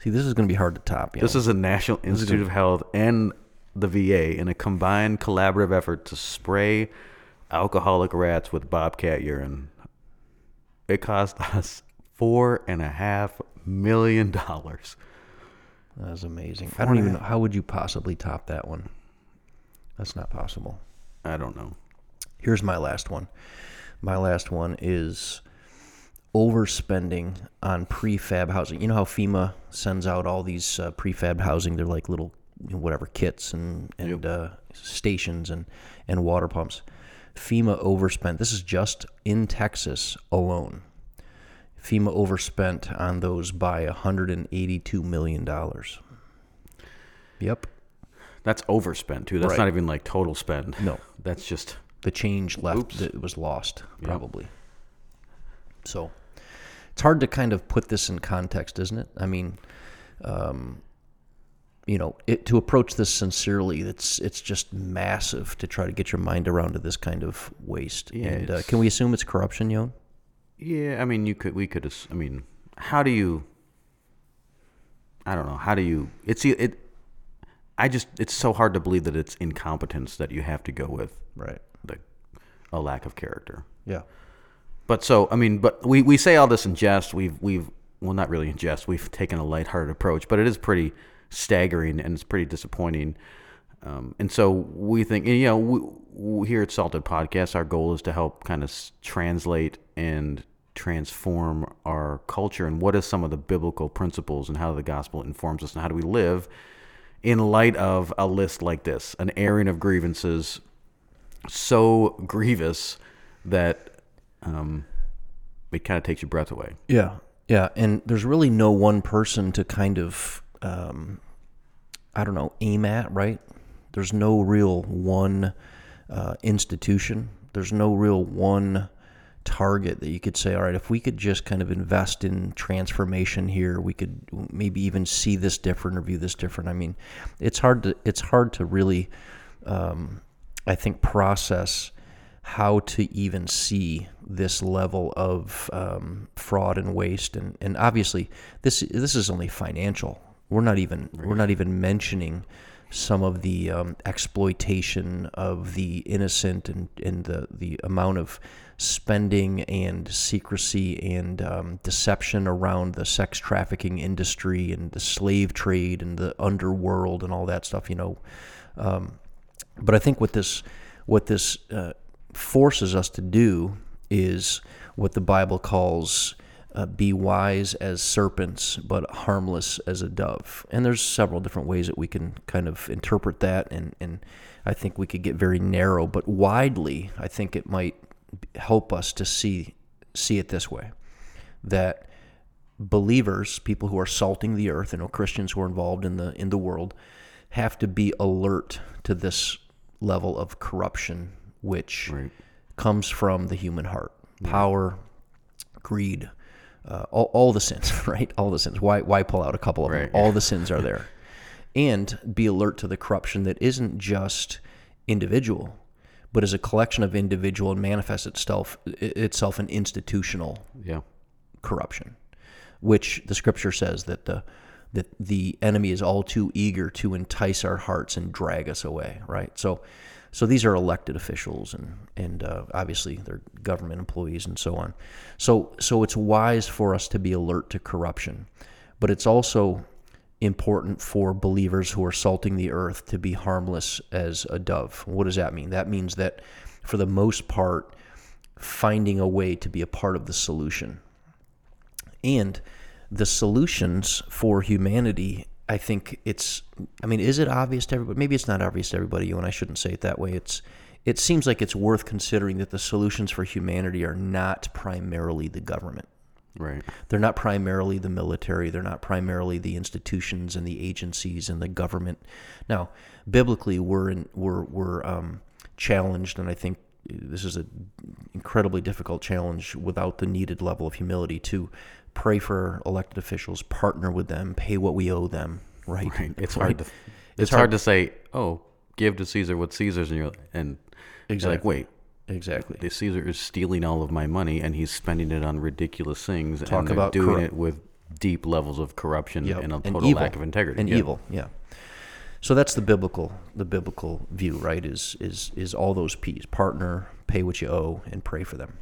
See, 0.04 0.10
this 0.10 0.26
is 0.26 0.34
going 0.34 0.48
to 0.48 0.52
be 0.52 0.58
hard 0.58 0.76
to 0.76 0.82
top. 0.82 1.16
You 1.16 1.22
this 1.22 1.34
know? 1.36 1.40
is 1.40 1.48
a 1.48 1.54
National 1.54 2.00
Institute 2.04 2.40
of 2.42 2.48
Health 2.50 2.84
and 2.94 3.34
the 3.76 3.88
VA 3.88 4.38
in 4.38 4.48
a 4.48 4.54
combined 4.54 5.20
collaborative 5.20 5.76
effort 5.76 6.06
to 6.06 6.16
spray 6.16 6.90
alcoholic 7.52 8.14
rats 8.14 8.52
with 8.52 8.70
bobcat 8.70 9.22
urine. 9.22 9.70
It 10.88 11.02
cost 11.02 11.40
us 11.56 11.84
four 12.16 12.62
and 12.68 12.82
a 12.82 12.90
half 12.90 13.42
million 13.66 14.32
dollars. 14.32 14.96
that 15.98 16.12
is 16.12 16.24
amazing. 16.24 16.72
I 16.78 16.86
don't 16.86 16.98
even 16.98 17.14
know 17.14 17.20
how 17.20 17.40
would 17.40 17.56
you 17.56 17.64
possibly 17.64 18.16
top 18.16 18.48
that 18.48 18.68
one. 18.68 18.90
That's 19.98 20.16
not 20.16 20.30
possible. 20.30 20.80
I 21.26 21.38
don't 21.38 21.56
know. 21.56 21.76
Here's 22.38 22.64
my 22.64 22.78
last 22.78 23.10
one. 23.10 23.28
My 24.02 24.16
last 24.16 24.50
one 24.50 24.78
is 24.82 25.42
overspending 26.34 27.36
on 27.62 27.86
prefab 27.86 28.50
housing. 28.50 28.82
You 28.82 28.88
know 28.88 28.94
how 28.94 29.04
FEMA 29.04 29.54
sends 29.70 30.08
out 30.08 30.26
all 30.26 30.44
these 30.44 30.80
uh, 30.80 30.92
prefab 30.92 31.42
housing? 31.42 31.76
They're 31.76 31.86
like 31.86 32.08
little, 32.08 32.34
whatever 32.72 33.06
kits 33.08 33.54
and 33.54 33.92
and 33.98 34.26
uh, 34.26 34.50
stations 34.74 35.50
and 35.50 35.66
and 36.08 36.24
water 36.24 36.48
pumps. 36.48 36.82
FEMA 37.36 37.78
overspent. 37.80 38.38
This 38.38 38.52
is 38.52 38.62
just 38.62 39.06
in 39.24 39.48
Texas 39.48 40.18
alone. 40.32 40.82
FEMA 41.82 42.10
overspent 42.10 42.92
on 42.92 43.22
those 43.22 43.52
by 43.52 43.86
182 43.86 45.02
million 45.04 45.46
dollars. 45.46 46.00
Yep. 47.40 47.68
That's 48.44 48.64
overspent 48.68 49.28
too. 49.28 49.40
That's 49.40 49.52
Right. 49.52 49.60
not 49.60 49.68
even 49.68 49.88
like 49.88 50.04
total 50.04 50.36
spend. 50.36 50.76
No. 50.82 51.00
That's 51.24 51.46
just 51.46 51.78
the 52.02 52.12
change 52.12 52.58
left 52.58 52.78
Oops. 52.80 53.00
that 53.00 53.22
was 53.22 53.38
lost 53.38 53.84
probably 54.02 54.48
so 55.84 56.10
it's 56.94 57.02
hard 57.02 57.20
to 57.20 57.28
kind 57.28 57.52
of 57.52 57.68
put 57.68 57.90
this 57.90 58.10
in 58.10 58.20
context 58.20 58.80
isn't 58.80 59.00
it 59.00 59.08
i 59.18 59.26
mean 59.26 59.58
um, 60.24 60.82
you 61.88 61.98
know 61.98 62.16
it, 62.28 62.46
to 62.46 62.58
approach 62.58 62.96
this 62.96 63.10
sincerely 63.10 63.82
it's 63.82 64.20
it's 64.20 64.42
just 64.42 64.72
massive 64.74 65.58
to 65.58 65.66
try 65.66 65.86
to 65.86 65.92
get 65.92 66.12
your 66.12 66.20
mind 66.20 66.48
around 66.48 66.74
to 66.74 66.80
this 66.80 66.98
kind 66.98 67.24
of 67.24 67.52
waste 67.66 68.12
Yeah, 68.14 68.28
and 68.28 68.52
uh, 68.52 68.62
can 68.64 68.78
we 68.80 68.88
assume 68.88 69.14
it's 69.14 69.24
corruption 69.24 69.70
yon 69.70 69.94
Yeah, 70.58 71.02
I 71.02 71.06
mean, 71.06 71.26
you 71.26 71.36
could, 71.36 71.56
we 71.56 71.68
could, 71.68 71.92
I 72.12 72.14
mean, 72.14 72.44
how 72.78 73.02
do 73.02 73.10
you, 73.12 73.44
I 75.26 75.34
don't 75.36 75.48
know, 75.48 75.56
how 75.58 75.74
do 75.74 75.82
you, 75.82 76.10
it's, 76.26 76.44
it, 76.46 76.78
I 77.78 77.88
just, 77.88 78.08
it's 78.20 78.34
so 78.34 78.52
hard 78.52 78.74
to 78.74 78.80
believe 78.82 79.06
that 79.06 79.16
it's 79.16 79.36
incompetence 79.36 80.18
that 80.18 80.32
you 80.32 80.42
have 80.42 80.64
to 80.64 80.72
go 80.74 80.86
with 80.88 81.22
right 81.36 81.62
the, 81.86 81.98
a 82.74 82.80
lack 82.82 83.06
of 83.06 83.16
character. 83.16 83.64
yeah 83.86 84.02
But 84.86 85.04
so, 85.04 85.30
I 85.32 85.38
mean, 85.38 85.60
but 85.60 85.86
we, 85.86 86.02
we 86.02 86.18
say 86.18 86.36
all 86.36 86.48
this 86.48 86.66
in 86.66 86.76
jest. 86.76 87.14
We've, 87.14 87.42
we've, 87.42 87.70
well, 88.02 88.14
not 88.14 88.30
really 88.30 88.50
in 88.50 88.58
jest. 88.58 88.88
We've 88.88 89.10
taken 89.12 89.40
a 89.40 89.46
lighthearted 89.46 89.90
approach, 89.90 90.28
but 90.28 90.40
it 90.40 90.48
is 90.48 90.58
pretty 90.58 90.92
staggering 91.30 92.00
and 92.00 92.14
it's 92.14 92.24
pretty 92.24 92.46
disappointing. 92.46 93.16
Um, 93.84 94.16
and 94.20 94.32
so 94.32 94.52
we 94.52 95.04
think, 95.04 95.26
you 95.26 95.46
know, 95.46 95.58
we, 95.58 95.80
we, 96.14 96.48
here 96.48 96.62
at 96.62 96.72
Salted 96.72 97.06
Podcast, 97.06 97.56
our 97.56 97.64
goal 97.64 97.94
is 97.94 98.02
to 98.04 98.12
help 98.12 98.44
kind 98.44 98.64
of 98.64 98.74
translate 99.02 99.78
and 99.96 100.44
transform 100.76 101.74
our 101.86 102.22
culture 102.28 102.66
and 102.66 102.82
what 102.82 102.96
is 102.96 103.06
some 103.06 103.24
of 103.24 103.32
the 103.32 103.38
biblical 103.38 103.90
principles 103.90 104.48
and 104.48 104.58
how 104.58 104.74
the 104.74 104.84
gospel 104.84 105.22
informs 105.22 105.64
us 105.64 105.74
and 105.74 105.82
how 105.82 105.88
do 105.88 105.96
we 105.96 106.02
live 106.02 106.48
in 107.22 107.40
light 107.40 107.76
of 107.76 108.14
a 108.18 108.26
list 108.26 108.62
like 108.62 108.84
this, 108.84 109.16
an 109.20 109.32
airing 109.36 109.68
of 109.68 109.80
grievances 109.80 110.62
so 111.48 112.22
grievous 112.26 112.98
that 113.46 114.02
um, 114.44 114.86
it 115.72 115.84
kind 115.84 115.98
of 115.98 116.04
takes 116.04 116.22
your 116.22 116.30
breath 116.30 116.52
away. 116.52 116.76
Yeah, 116.88 117.18
yeah, 117.48 117.70
and 117.76 118.02
there's 118.06 118.26
really 118.26 118.50
no 118.50 118.72
one 118.72 119.02
person 119.02 119.52
to 119.54 119.64
kind 119.64 119.98
of, 119.98 120.42
um, 120.62 121.20
I 122.16 122.24
don't 122.24 122.36
know, 122.36 122.54
aim 122.62 122.86
at, 122.86 123.12
right? 123.12 123.40
There's 123.94 124.14
no 124.14 124.42
real 124.42 124.84
one 124.84 125.54
uh, 126.10 126.36
institution. 126.44 127.30
There's 127.54 127.74
no 127.74 127.94
real 127.94 128.24
one 128.24 128.90
target 129.46 130.00
that 130.00 130.10
you 130.10 130.20
could 130.20 130.38
say, 130.38 130.54
all 130.54 130.64
right, 130.64 130.76
if 130.76 130.90
we 130.90 131.00
could 131.00 131.18
just 131.18 131.46
kind 131.46 131.62
of 131.62 131.72
invest 131.72 132.24
in 132.24 132.52
transformation 132.54 133.48
here, 133.48 133.80
we 133.80 133.94
could 133.94 134.20
maybe 134.52 134.82
even 134.82 135.06
see 135.06 135.36
this 135.36 135.58
different 135.58 135.98
or 135.98 136.02
view 136.02 136.18
this 136.18 136.36
different. 136.36 136.70
I 136.70 136.74
mean, 136.74 136.96
it's 137.40 137.60
hard 137.60 137.84
to 137.84 137.96
it's 138.06 138.22
hard 138.22 138.54
to 138.54 138.66
really, 138.66 139.10
um, 139.66 140.22
I 140.68 140.76
think, 140.76 141.02
process 141.02 141.92
how 142.42 142.80
to 142.80 143.12
even 143.14 143.48
see 143.48 144.08
this 144.28 144.62
level 144.62 145.14
of 145.16 145.70
um, 145.74 146.28
fraud 146.36 146.78
and 146.78 146.96
waste 146.96 147.36
and, 147.36 147.58
and 147.62 147.78
obviously 147.78 148.30
this 148.62 148.80
this 148.92 149.14
is 149.14 149.30
only 149.30 149.48
financial 149.48 150.20
we're 150.50 150.62
not 150.62 150.78
even 150.78 151.10
we're 151.14 151.36
not 151.36 151.50
even 151.50 151.80
mentioning 151.80 152.46
some 152.92 153.22
of 153.22 153.42
the 153.42 153.70
um, 153.70 153.96
exploitation 154.06 155.28
of 155.36 155.76
the 155.76 156.00
innocent 156.00 156.70
and, 156.70 156.90
and 157.04 157.26
the, 157.26 157.48
the 157.52 157.80
amount 157.84 158.18
of 158.18 158.40
spending 158.78 159.62
and 159.64 160.08
secrecy 160.08 161.16
and 161.16 161.42
um, 161.42 161.80
deception 161.84 162.48
around 162.48 162.96
the 162.96 163.06
sex 163.06 163.38
trafficking 163.38 164.00
industry 164.00 164.72
and 164.72 164.92
the 164.94 165.00
slave 165.00 165.54
trade 165.54 166.02
and 166.02 166.18
the 166.18 166.34
underworld 166.40 167.24
and 167.24 167.32
all 167.32 167.46
that 167.46 167.66
stuff 167.66 167.90
you 167.90 167.96
know? 167.96 168.18
Um, 168.78 169.20
but 169.78 169.94
I 169.94 170.00
think 170.00 170.20
what 170.20 170.34
this 170.34 170.64
what 171.06 171.26
this 171.26 171.58
uh, 171.72 171.94
forces 172.34 172.96
us 172.96 173.10
to 173.10 173.22
do 173.22 173.78
is 174.10 174.62
what 174.96 175.14
the 175.14 175.22
Bible 175.22 175.60
calls 175.60 176.36
uh, 176.76 176.86
be 176.86 177.12
wise 177.14 177.74
as 177.76 178.02
serpents, 178.02 178.78
but 178.78 179.10
harmless 179.10 179.80
as 179.80 180.02
a 180.02 180.10
dove. 180.10 180.66
And 180.70 180.86
there's 180.86 181.02
several 181.02 181.40
different 181.40 181.68
ways 181.68 181.88
that 181.88 181.98
we 181.98 182.08
can 182.08 182.36
kind 182.48 182.68
of 182.68 182.90
interpret 182.90 183.40
that, 183.40 183.72
and, 183.72 183.96
and 184.00 184.20
I 184.66 184.74
think 184.74 184.98
we 184.98 185.08
could 185.08 185.24
get 185.24 185.36
very 185.36 185.60
narrow, 185.60 186.06
but 186.06 186.28
widely, 186.28 187.10
I 187.18 187.28
think 187.28 187.56
it 187.56 187.68
might 187.68 187.96
help 188.56 188.94
us 188.94 189.12
to 189.14 189.26
see 189.26 189.74
see 190.14 190.38
it 190.38 190.50
this 190.50 190.70
way: 190.70 190.92
that 191.64 192.08
believers, 192.78 193.60
people 193.60 193.90
who 193.90 194.00
are 194.00 194.06
salting 194.06 194.56
the 194.56 194.70
earth, 194.70 194.94
and 194.94 195.02
know 195.02 195.08
Christians 195.08 195.52
who 195.54 195.62
are 195.62 195.68
involved 195.68 196.06
in 196.06 196.18
the 196.18 196.34
in 196.40 196.50
the 196.50 196.58
world, 196.58 196.94
have 197.52 197.78
to 197.80 197.88
be 197.88 198.14
alert 198.20 198.80
to 199.04 199.16
this 199.16 199.58
level 200.02 200.38
of 200.38 200.60
corruption, 200.60 201.32
which 201.62 202.10
Right. 202.12 202.32
comes 202.76 203.10
from 203.10 203.48
the 203.48 203.56
human 203.56 203.86
heart, 203.86 204.12
power, 204.44 204.98
greed, 205.82 206.30
uh, 206.88 207.04
all, 207.12 207.30
all 207.34 207.54
the 207.54 207.62
sins, 207.62 207.92
right? 208.08 208.32
All 208.38 208.52
the 208.52 208.60
sins. 208.60 208.82
Why 208.82 209.02
why 209.02 209.24
pull 209.24 209.44
out 209.44 209.56
a 209.56 209.60
couple 209.60 209.86
of 209.86 209.92
Right. 209.92 210.12
them? 210.12 210.12
All 210.14 210.32
the 210.32 210.42
sins 210.42 210.72
are 210.72 210.82
there, 210.82 211.08
and 211.76 212.18
be 212.34 212.46
alert 212.46 212.78
to 212.80 212.88
the 212.88 212.98
corruption 212.98 213.44
that 213.44 213.58
isn't 213.62 213.98
just 214.00 214.60
individual, 215.08 215.76
but 216.32 216.44
is 216.44 216.54
a 216.54 216.58
collection 216.58 217.04
of 217.04 217.16
individual 217.16 217.72
and 217.72 217.82
manifests 217.82 218.26
itself 218.28 218.78
itself 218.86 219.60
in 219.60 219.68
institutional 219.70 220.60
Yeah. 220.84 221.02
corruption, 221.62 222.16
which 222.80 223.24
the 223.26 223.36
scripture 223.36 223.72
says 223.72 224.06
that 224.06 224.26
the 224.26 224.44
that 224.92 225.06
the 225.20 225.56
enemy 225.62 225.92
is 225.92 226.02
all 226.02 226.24
too 226.24 226.52
eager 226.56 226.90
to 226.90 227.14
entice 227.14 227.64
our 227.64 227.78
hearts 227.78 228.18
and 228.18 228.32
drag 228.32 228.68
us 228.68 228.84
away. 228.84 229.22
Right. 229.28 229.52
So, 229.60 229.82
so 230.32 230.46
these 230.46 230.66
are 230.66 230.76
elected 230.76 231.16
officials 231.16 231.74
and 231.74 231.98
and 232.16 232.44
uh, 232.44 232.64
obviously 232.74 233.18
they're 233.18 233.42
government 233.64 234.00
employees 234.00 234.46
and 234.46 234.58
so 234.58 234.76
on. 234.76 234.94
So 235.38 235.74
so 235.80 236.04
it's 236.04 236.18
wise 236.18 236.68
for 236.68 236.94
us 236.94 237.08
to 237.10 237.20
be 237.20 237.32
alert 237.32 237.70
to 237.72 237.80
corruption, 237.80 238.48
but 239.00 239.10
it's 239.10 239.26
also 239.26 239.86
important 240.42 241.02
for 241.02 241.34
believers 241.34 241.92
who 241.92 242.06
are 242.06 242.12
salting 242.12 242.56
the 242.56 242.72
earth 242.72 243.06
to 243.08 243.20
be 243.20 243.34
harmless 243.34 244.00
as 244.12 244.46
a 244.50 244.60
dove. 244.60 245.04
What 245.06 245.26
does 245.26 245.36
that 245.36 245.54
mean? 245.54 245.72
That 245.72 245.90
means 245.90 246.16
that 246.16 246.42
for 246.84 246.98
the 246.98 247.06
most 247.06 247.48
part, 247.48 247.94
finding 248.58 249.20
a 249.20 249.28
way 249.28 249.56
to 249.56 249.70
be 249.70 249.82
a 249.82 249.88
part 249.88 250.16
of 250.16 250.26
the 250.26 250.34
solution. 250.34 251.00
And 252.24 252.60
the 253.12 253.26
solutions 253.26 254.22
for 254.30 254.62
humanity, 254.62 255.48
I 255.70 255.78
think 255.78 256.20
it's, 256.26 256.64
I 257.04 257.06
mean, 257.06 257.20
is 257.20 257.38
it 257.38 257.48
obvious 257.48 257.86
to 257.88 257.96
everybody? 257.96 258.18
Maybe 258.18 258.36
it's 258.36 258.48
not 258.48 258.62
obvious 258.62 258.90
to 258.90 258.98
everybody, 258.98 259.28
you 259.28 259.38
and 259.38 259.46
I 259.46 259.52
shouldn't 259.52 259.78
say 259.78 259.92
it 259.92 260.02
that 260.02 260.18
way. 260.18 260.34
It's, 260.34 260.64
it 261.06 261.20
seems 261.20 261.46
like 261.46 261.62
it's 261.62 261.76
worth 261.76 262.06
considering 262.06 262.58
that 262.58 262.72
the 262.72 262.80
solutions 262.80 263.32
for 263.32 263.44
humanity 263.44 264.04
are 264.04 264.16
not 264.16 264.68
primarily 264.74 265.48
the 265.48 265.62
government. 265.62 266.10
Right. 266.58 266.82
They're 267.08 267.20
not 267.20 267.36
primarily 267.36 268.00
the 268.00 268.10
military. 268.10 268.70
They're 268.70 268.82
not 268.82 269.02
primarily 269.02 269.60
the 269.60 269.76
institutions 269.76 270.56
and 270.56 270.68
the 270.68 270.86
agencies 270.86 271.48
and 271.48 271.62
the 271.62 271.68
government. 271.68 272.20
Now, 272.68 272.90
biblically, 273.30 273.80
we're 273.80 274.10
in, 274.10 274.28
we're 274.34 274.64
we're 274.64 275.06
um, 275.06 275.42
challenged, 275.78 276.40
and 276.40 276.50
I 276.50 276.56
think 276.56 276.80
this 277.06 277.46
is 277.46 277.56
an 277.56 277.92
incredibly 278.34 278.82
difficult 278.82 279.22
challenge 279.22 279.76
without 279.76 280.18
the 280.18 280.26
needed 280.26 280.62
level 280.62 280.88
of 280.88 280.96
humility 280.96 281.40
to 281.40 281.70
pray 282.14 282.40
for 282.40 282.82
elected 282.86 283.18
officials, 283.18 283.62
partner 283.64 284.12
with 284.12 284.28
them, 284.28 284.54
pay 284.56 284.78
what 284.78 284.96
we 284.96 285.12
owe 285.12 285.28
them. 285.28 285.62
Right. 285.88 286.08
Right. 286.20 286.34
It's 286.38 286.56
Right. 286.58 286.64
hard 286.64 286.78
to 286.80 286.86
it's, 287.38 287.52
hard. 287.52 287.72
to 287.72 287.80
say, 287.80 288.12
oh, 288.34 288.62
give 288.98 289.16
to 289.18 289.26
Caesar 289.26 289.56
what 289.58 289.74
Caesar's, 289.74 290.12
and 290.12 290.18
you're 290.20 290.32
and 290.54 290.78
you're 291.30 291.36
like, 291.36 291.60
Exactly. 291.60 291.68
wait, 291.68 291.88
Exactly. 292.28 292.78
the 292.80 292.90
Caesar 292.90 293.28
is 293.28 293.40
stealing 293.40 293.84
all 293.86 294.04
of 294.04 294.12
my 294.12 294.28
money 294.28 294.62
and 294.62 294.76
he's 294.76 294.92
spending 294.92 295.32
it 295.32 295.44
on 295.44 295.60
ridiculous 295.60 296.24
things 296.26 296.60
Talk 296.62 296.80
and 296.80 296.88
they're 296.88 296.94
about 296.96 297.12
doing 297.14 297.28
corrupt- 297.36 297.44
it 297.46 297.54
with 297.54 297.80
deep 298.20 298.46
levels 298.46 298.80
of 298.80 298.96
corruption 298.96 299.46
Yep. 299.46 299.64
and 299.64 299.72
a 299.72 299.76
And 299.76 299.84
total 299.86 300.06
evil. 300.06 300.22
lack 300.24 300.36
of 300.36 300.42
integrity. 300.42 300.80
and 300.80 300.90
Yeah. 300.90 300.98
evil. 300.98 301.20
Yeah. 301.30 301.46
So 302.42 302.56
that's 302.56 302.74
the 302.74 302.82
biblical 302.82 303.32
the 303.56 303.66
biblical 303.66 304.28
view, 304.32 304.58
right? 304.58 304.86
Is 304.86 305.16
is 305.20 305.52
is 305.56 305.74
all 305.74 305.94
those 305.94 306.16
P's: 306.16 306.46
partner, 306.46 307.08
pay 307.28 307.44
what 307.44 307.62
you 307.62 307.68
owe, 307.68 308.02
and 308.12 308.24
pray 308.24 308.44
for 308.44 308.58
them. 308.58 308.78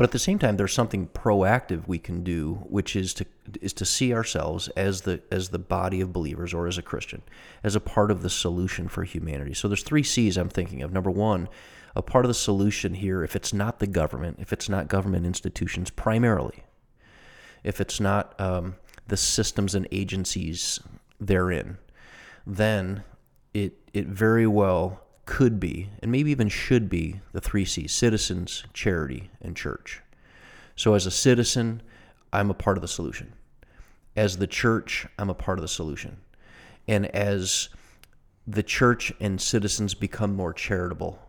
But 0.00 0.04
at 0.04 0.12
the 0.12 0.18
same 0.18 0.38
time, 0.38 0.56
there's 0.56 0.72
something 0.72 1.08
proactive 1.08 1.86
we 1.86 1.98
can 1.98 2.24
do, 2.24 2.64
which 2.70 2.96
is 2.96 3.12
to 3.12 3.26
is 3.60 3.74
to 3.74 3.84
see 3.84 4.14
ourselves 4.14 4.68
as 4.68 5.02
the 5.02 5.20
as 5.30 5.50
the 5.50 5.58
body 5.58 6.00
of 6.00 6.10
believers 6.10 6.54
or 6.54 6.66
as 6.66 6.78
a 6.78 6.82
Christian, 6.82 7.20
as 7.62 7.76
a 7.76 7.80
part 7.80 8.10
of 8.10 8.22
the 8.22 8.30
solution 8.30 8.88
for 8.88 9.04
humanity. 9.04 9.52
So 9.52 9.68
there's 9.68 9.82
three 9.82 10.02
C's 10.02 10.38
I'm 10.38 10.48
thinking 10.48 10.80
of. 10.80 10.90
Number 10.90 11.10
one, 11.10 11.50
a 11.94 12.00
part 12.00 12.24
of 12.24 12.30
the 12.30 12.34
solution 12.34 12.94
here, 12.94 13.22
if 13.22 13.36
it's 13.36 13.52
not 13.52 13.78
the 13.78 13.86
government, 13.86 14.38
if 14.40 14.54
it's 14.54 14.70
not 14.70 14.88
government 14.88 15.26
institutions 15.26 15.90
primarily, 15.90 16.64
if 17.62 17.78
it's 17.78 18.00
not 18.00 18.40
um, 18.40 18.76
the 19.06 19.18
systems 19.18 19.74
and 19.74 19.86
agencies 19.92 20.80
therein, 21.20 21.76
then 22.46 23.04
it 23.52 23.74
it 23.92 24.06
very 24.06 24.46
well 24.46 25.02
could 25.30 25.60
be, 25.60 25.88
and 26.02 26.10
maybe 26.10 26.32
even 26.32 26.48
should 26.48 26.90
be, 26.90 27.20
the 27.32 27.40
three 27.40 27.64
C's: 27.64 27.92
citizens, 27.92 28.64
charity, 28.74 29.30
and 29.40 29.56
church. 29.56 30.02
So, 30.74 30.94
as 30.94 31.06
a 31.06 31.10
citizen, 31.12 31.82
I'm 32.32 32.50
a 32.50 32.54
part 32.54 32.76
of 32.76 32.82
the 32.82 32.88
solution. 32.88 33.32
As 34.16 34.38
the 34.38 34.48
church, 34.48 35.06
I'm 35.16 35.30
a 35.30 35.34
part 35.34 35.58
of 35.58 35.62
the 35.62 35.68
solution. 35.68 36.16
And 36.88 37.06
as 37.14 37.68
the 38.44 38.64
church 38.64 39.12
and 39.20 39.40
citizens 39.40 39.94
become 39.94 40.34
more 40.34 40.52
charitable, 40.52 41.20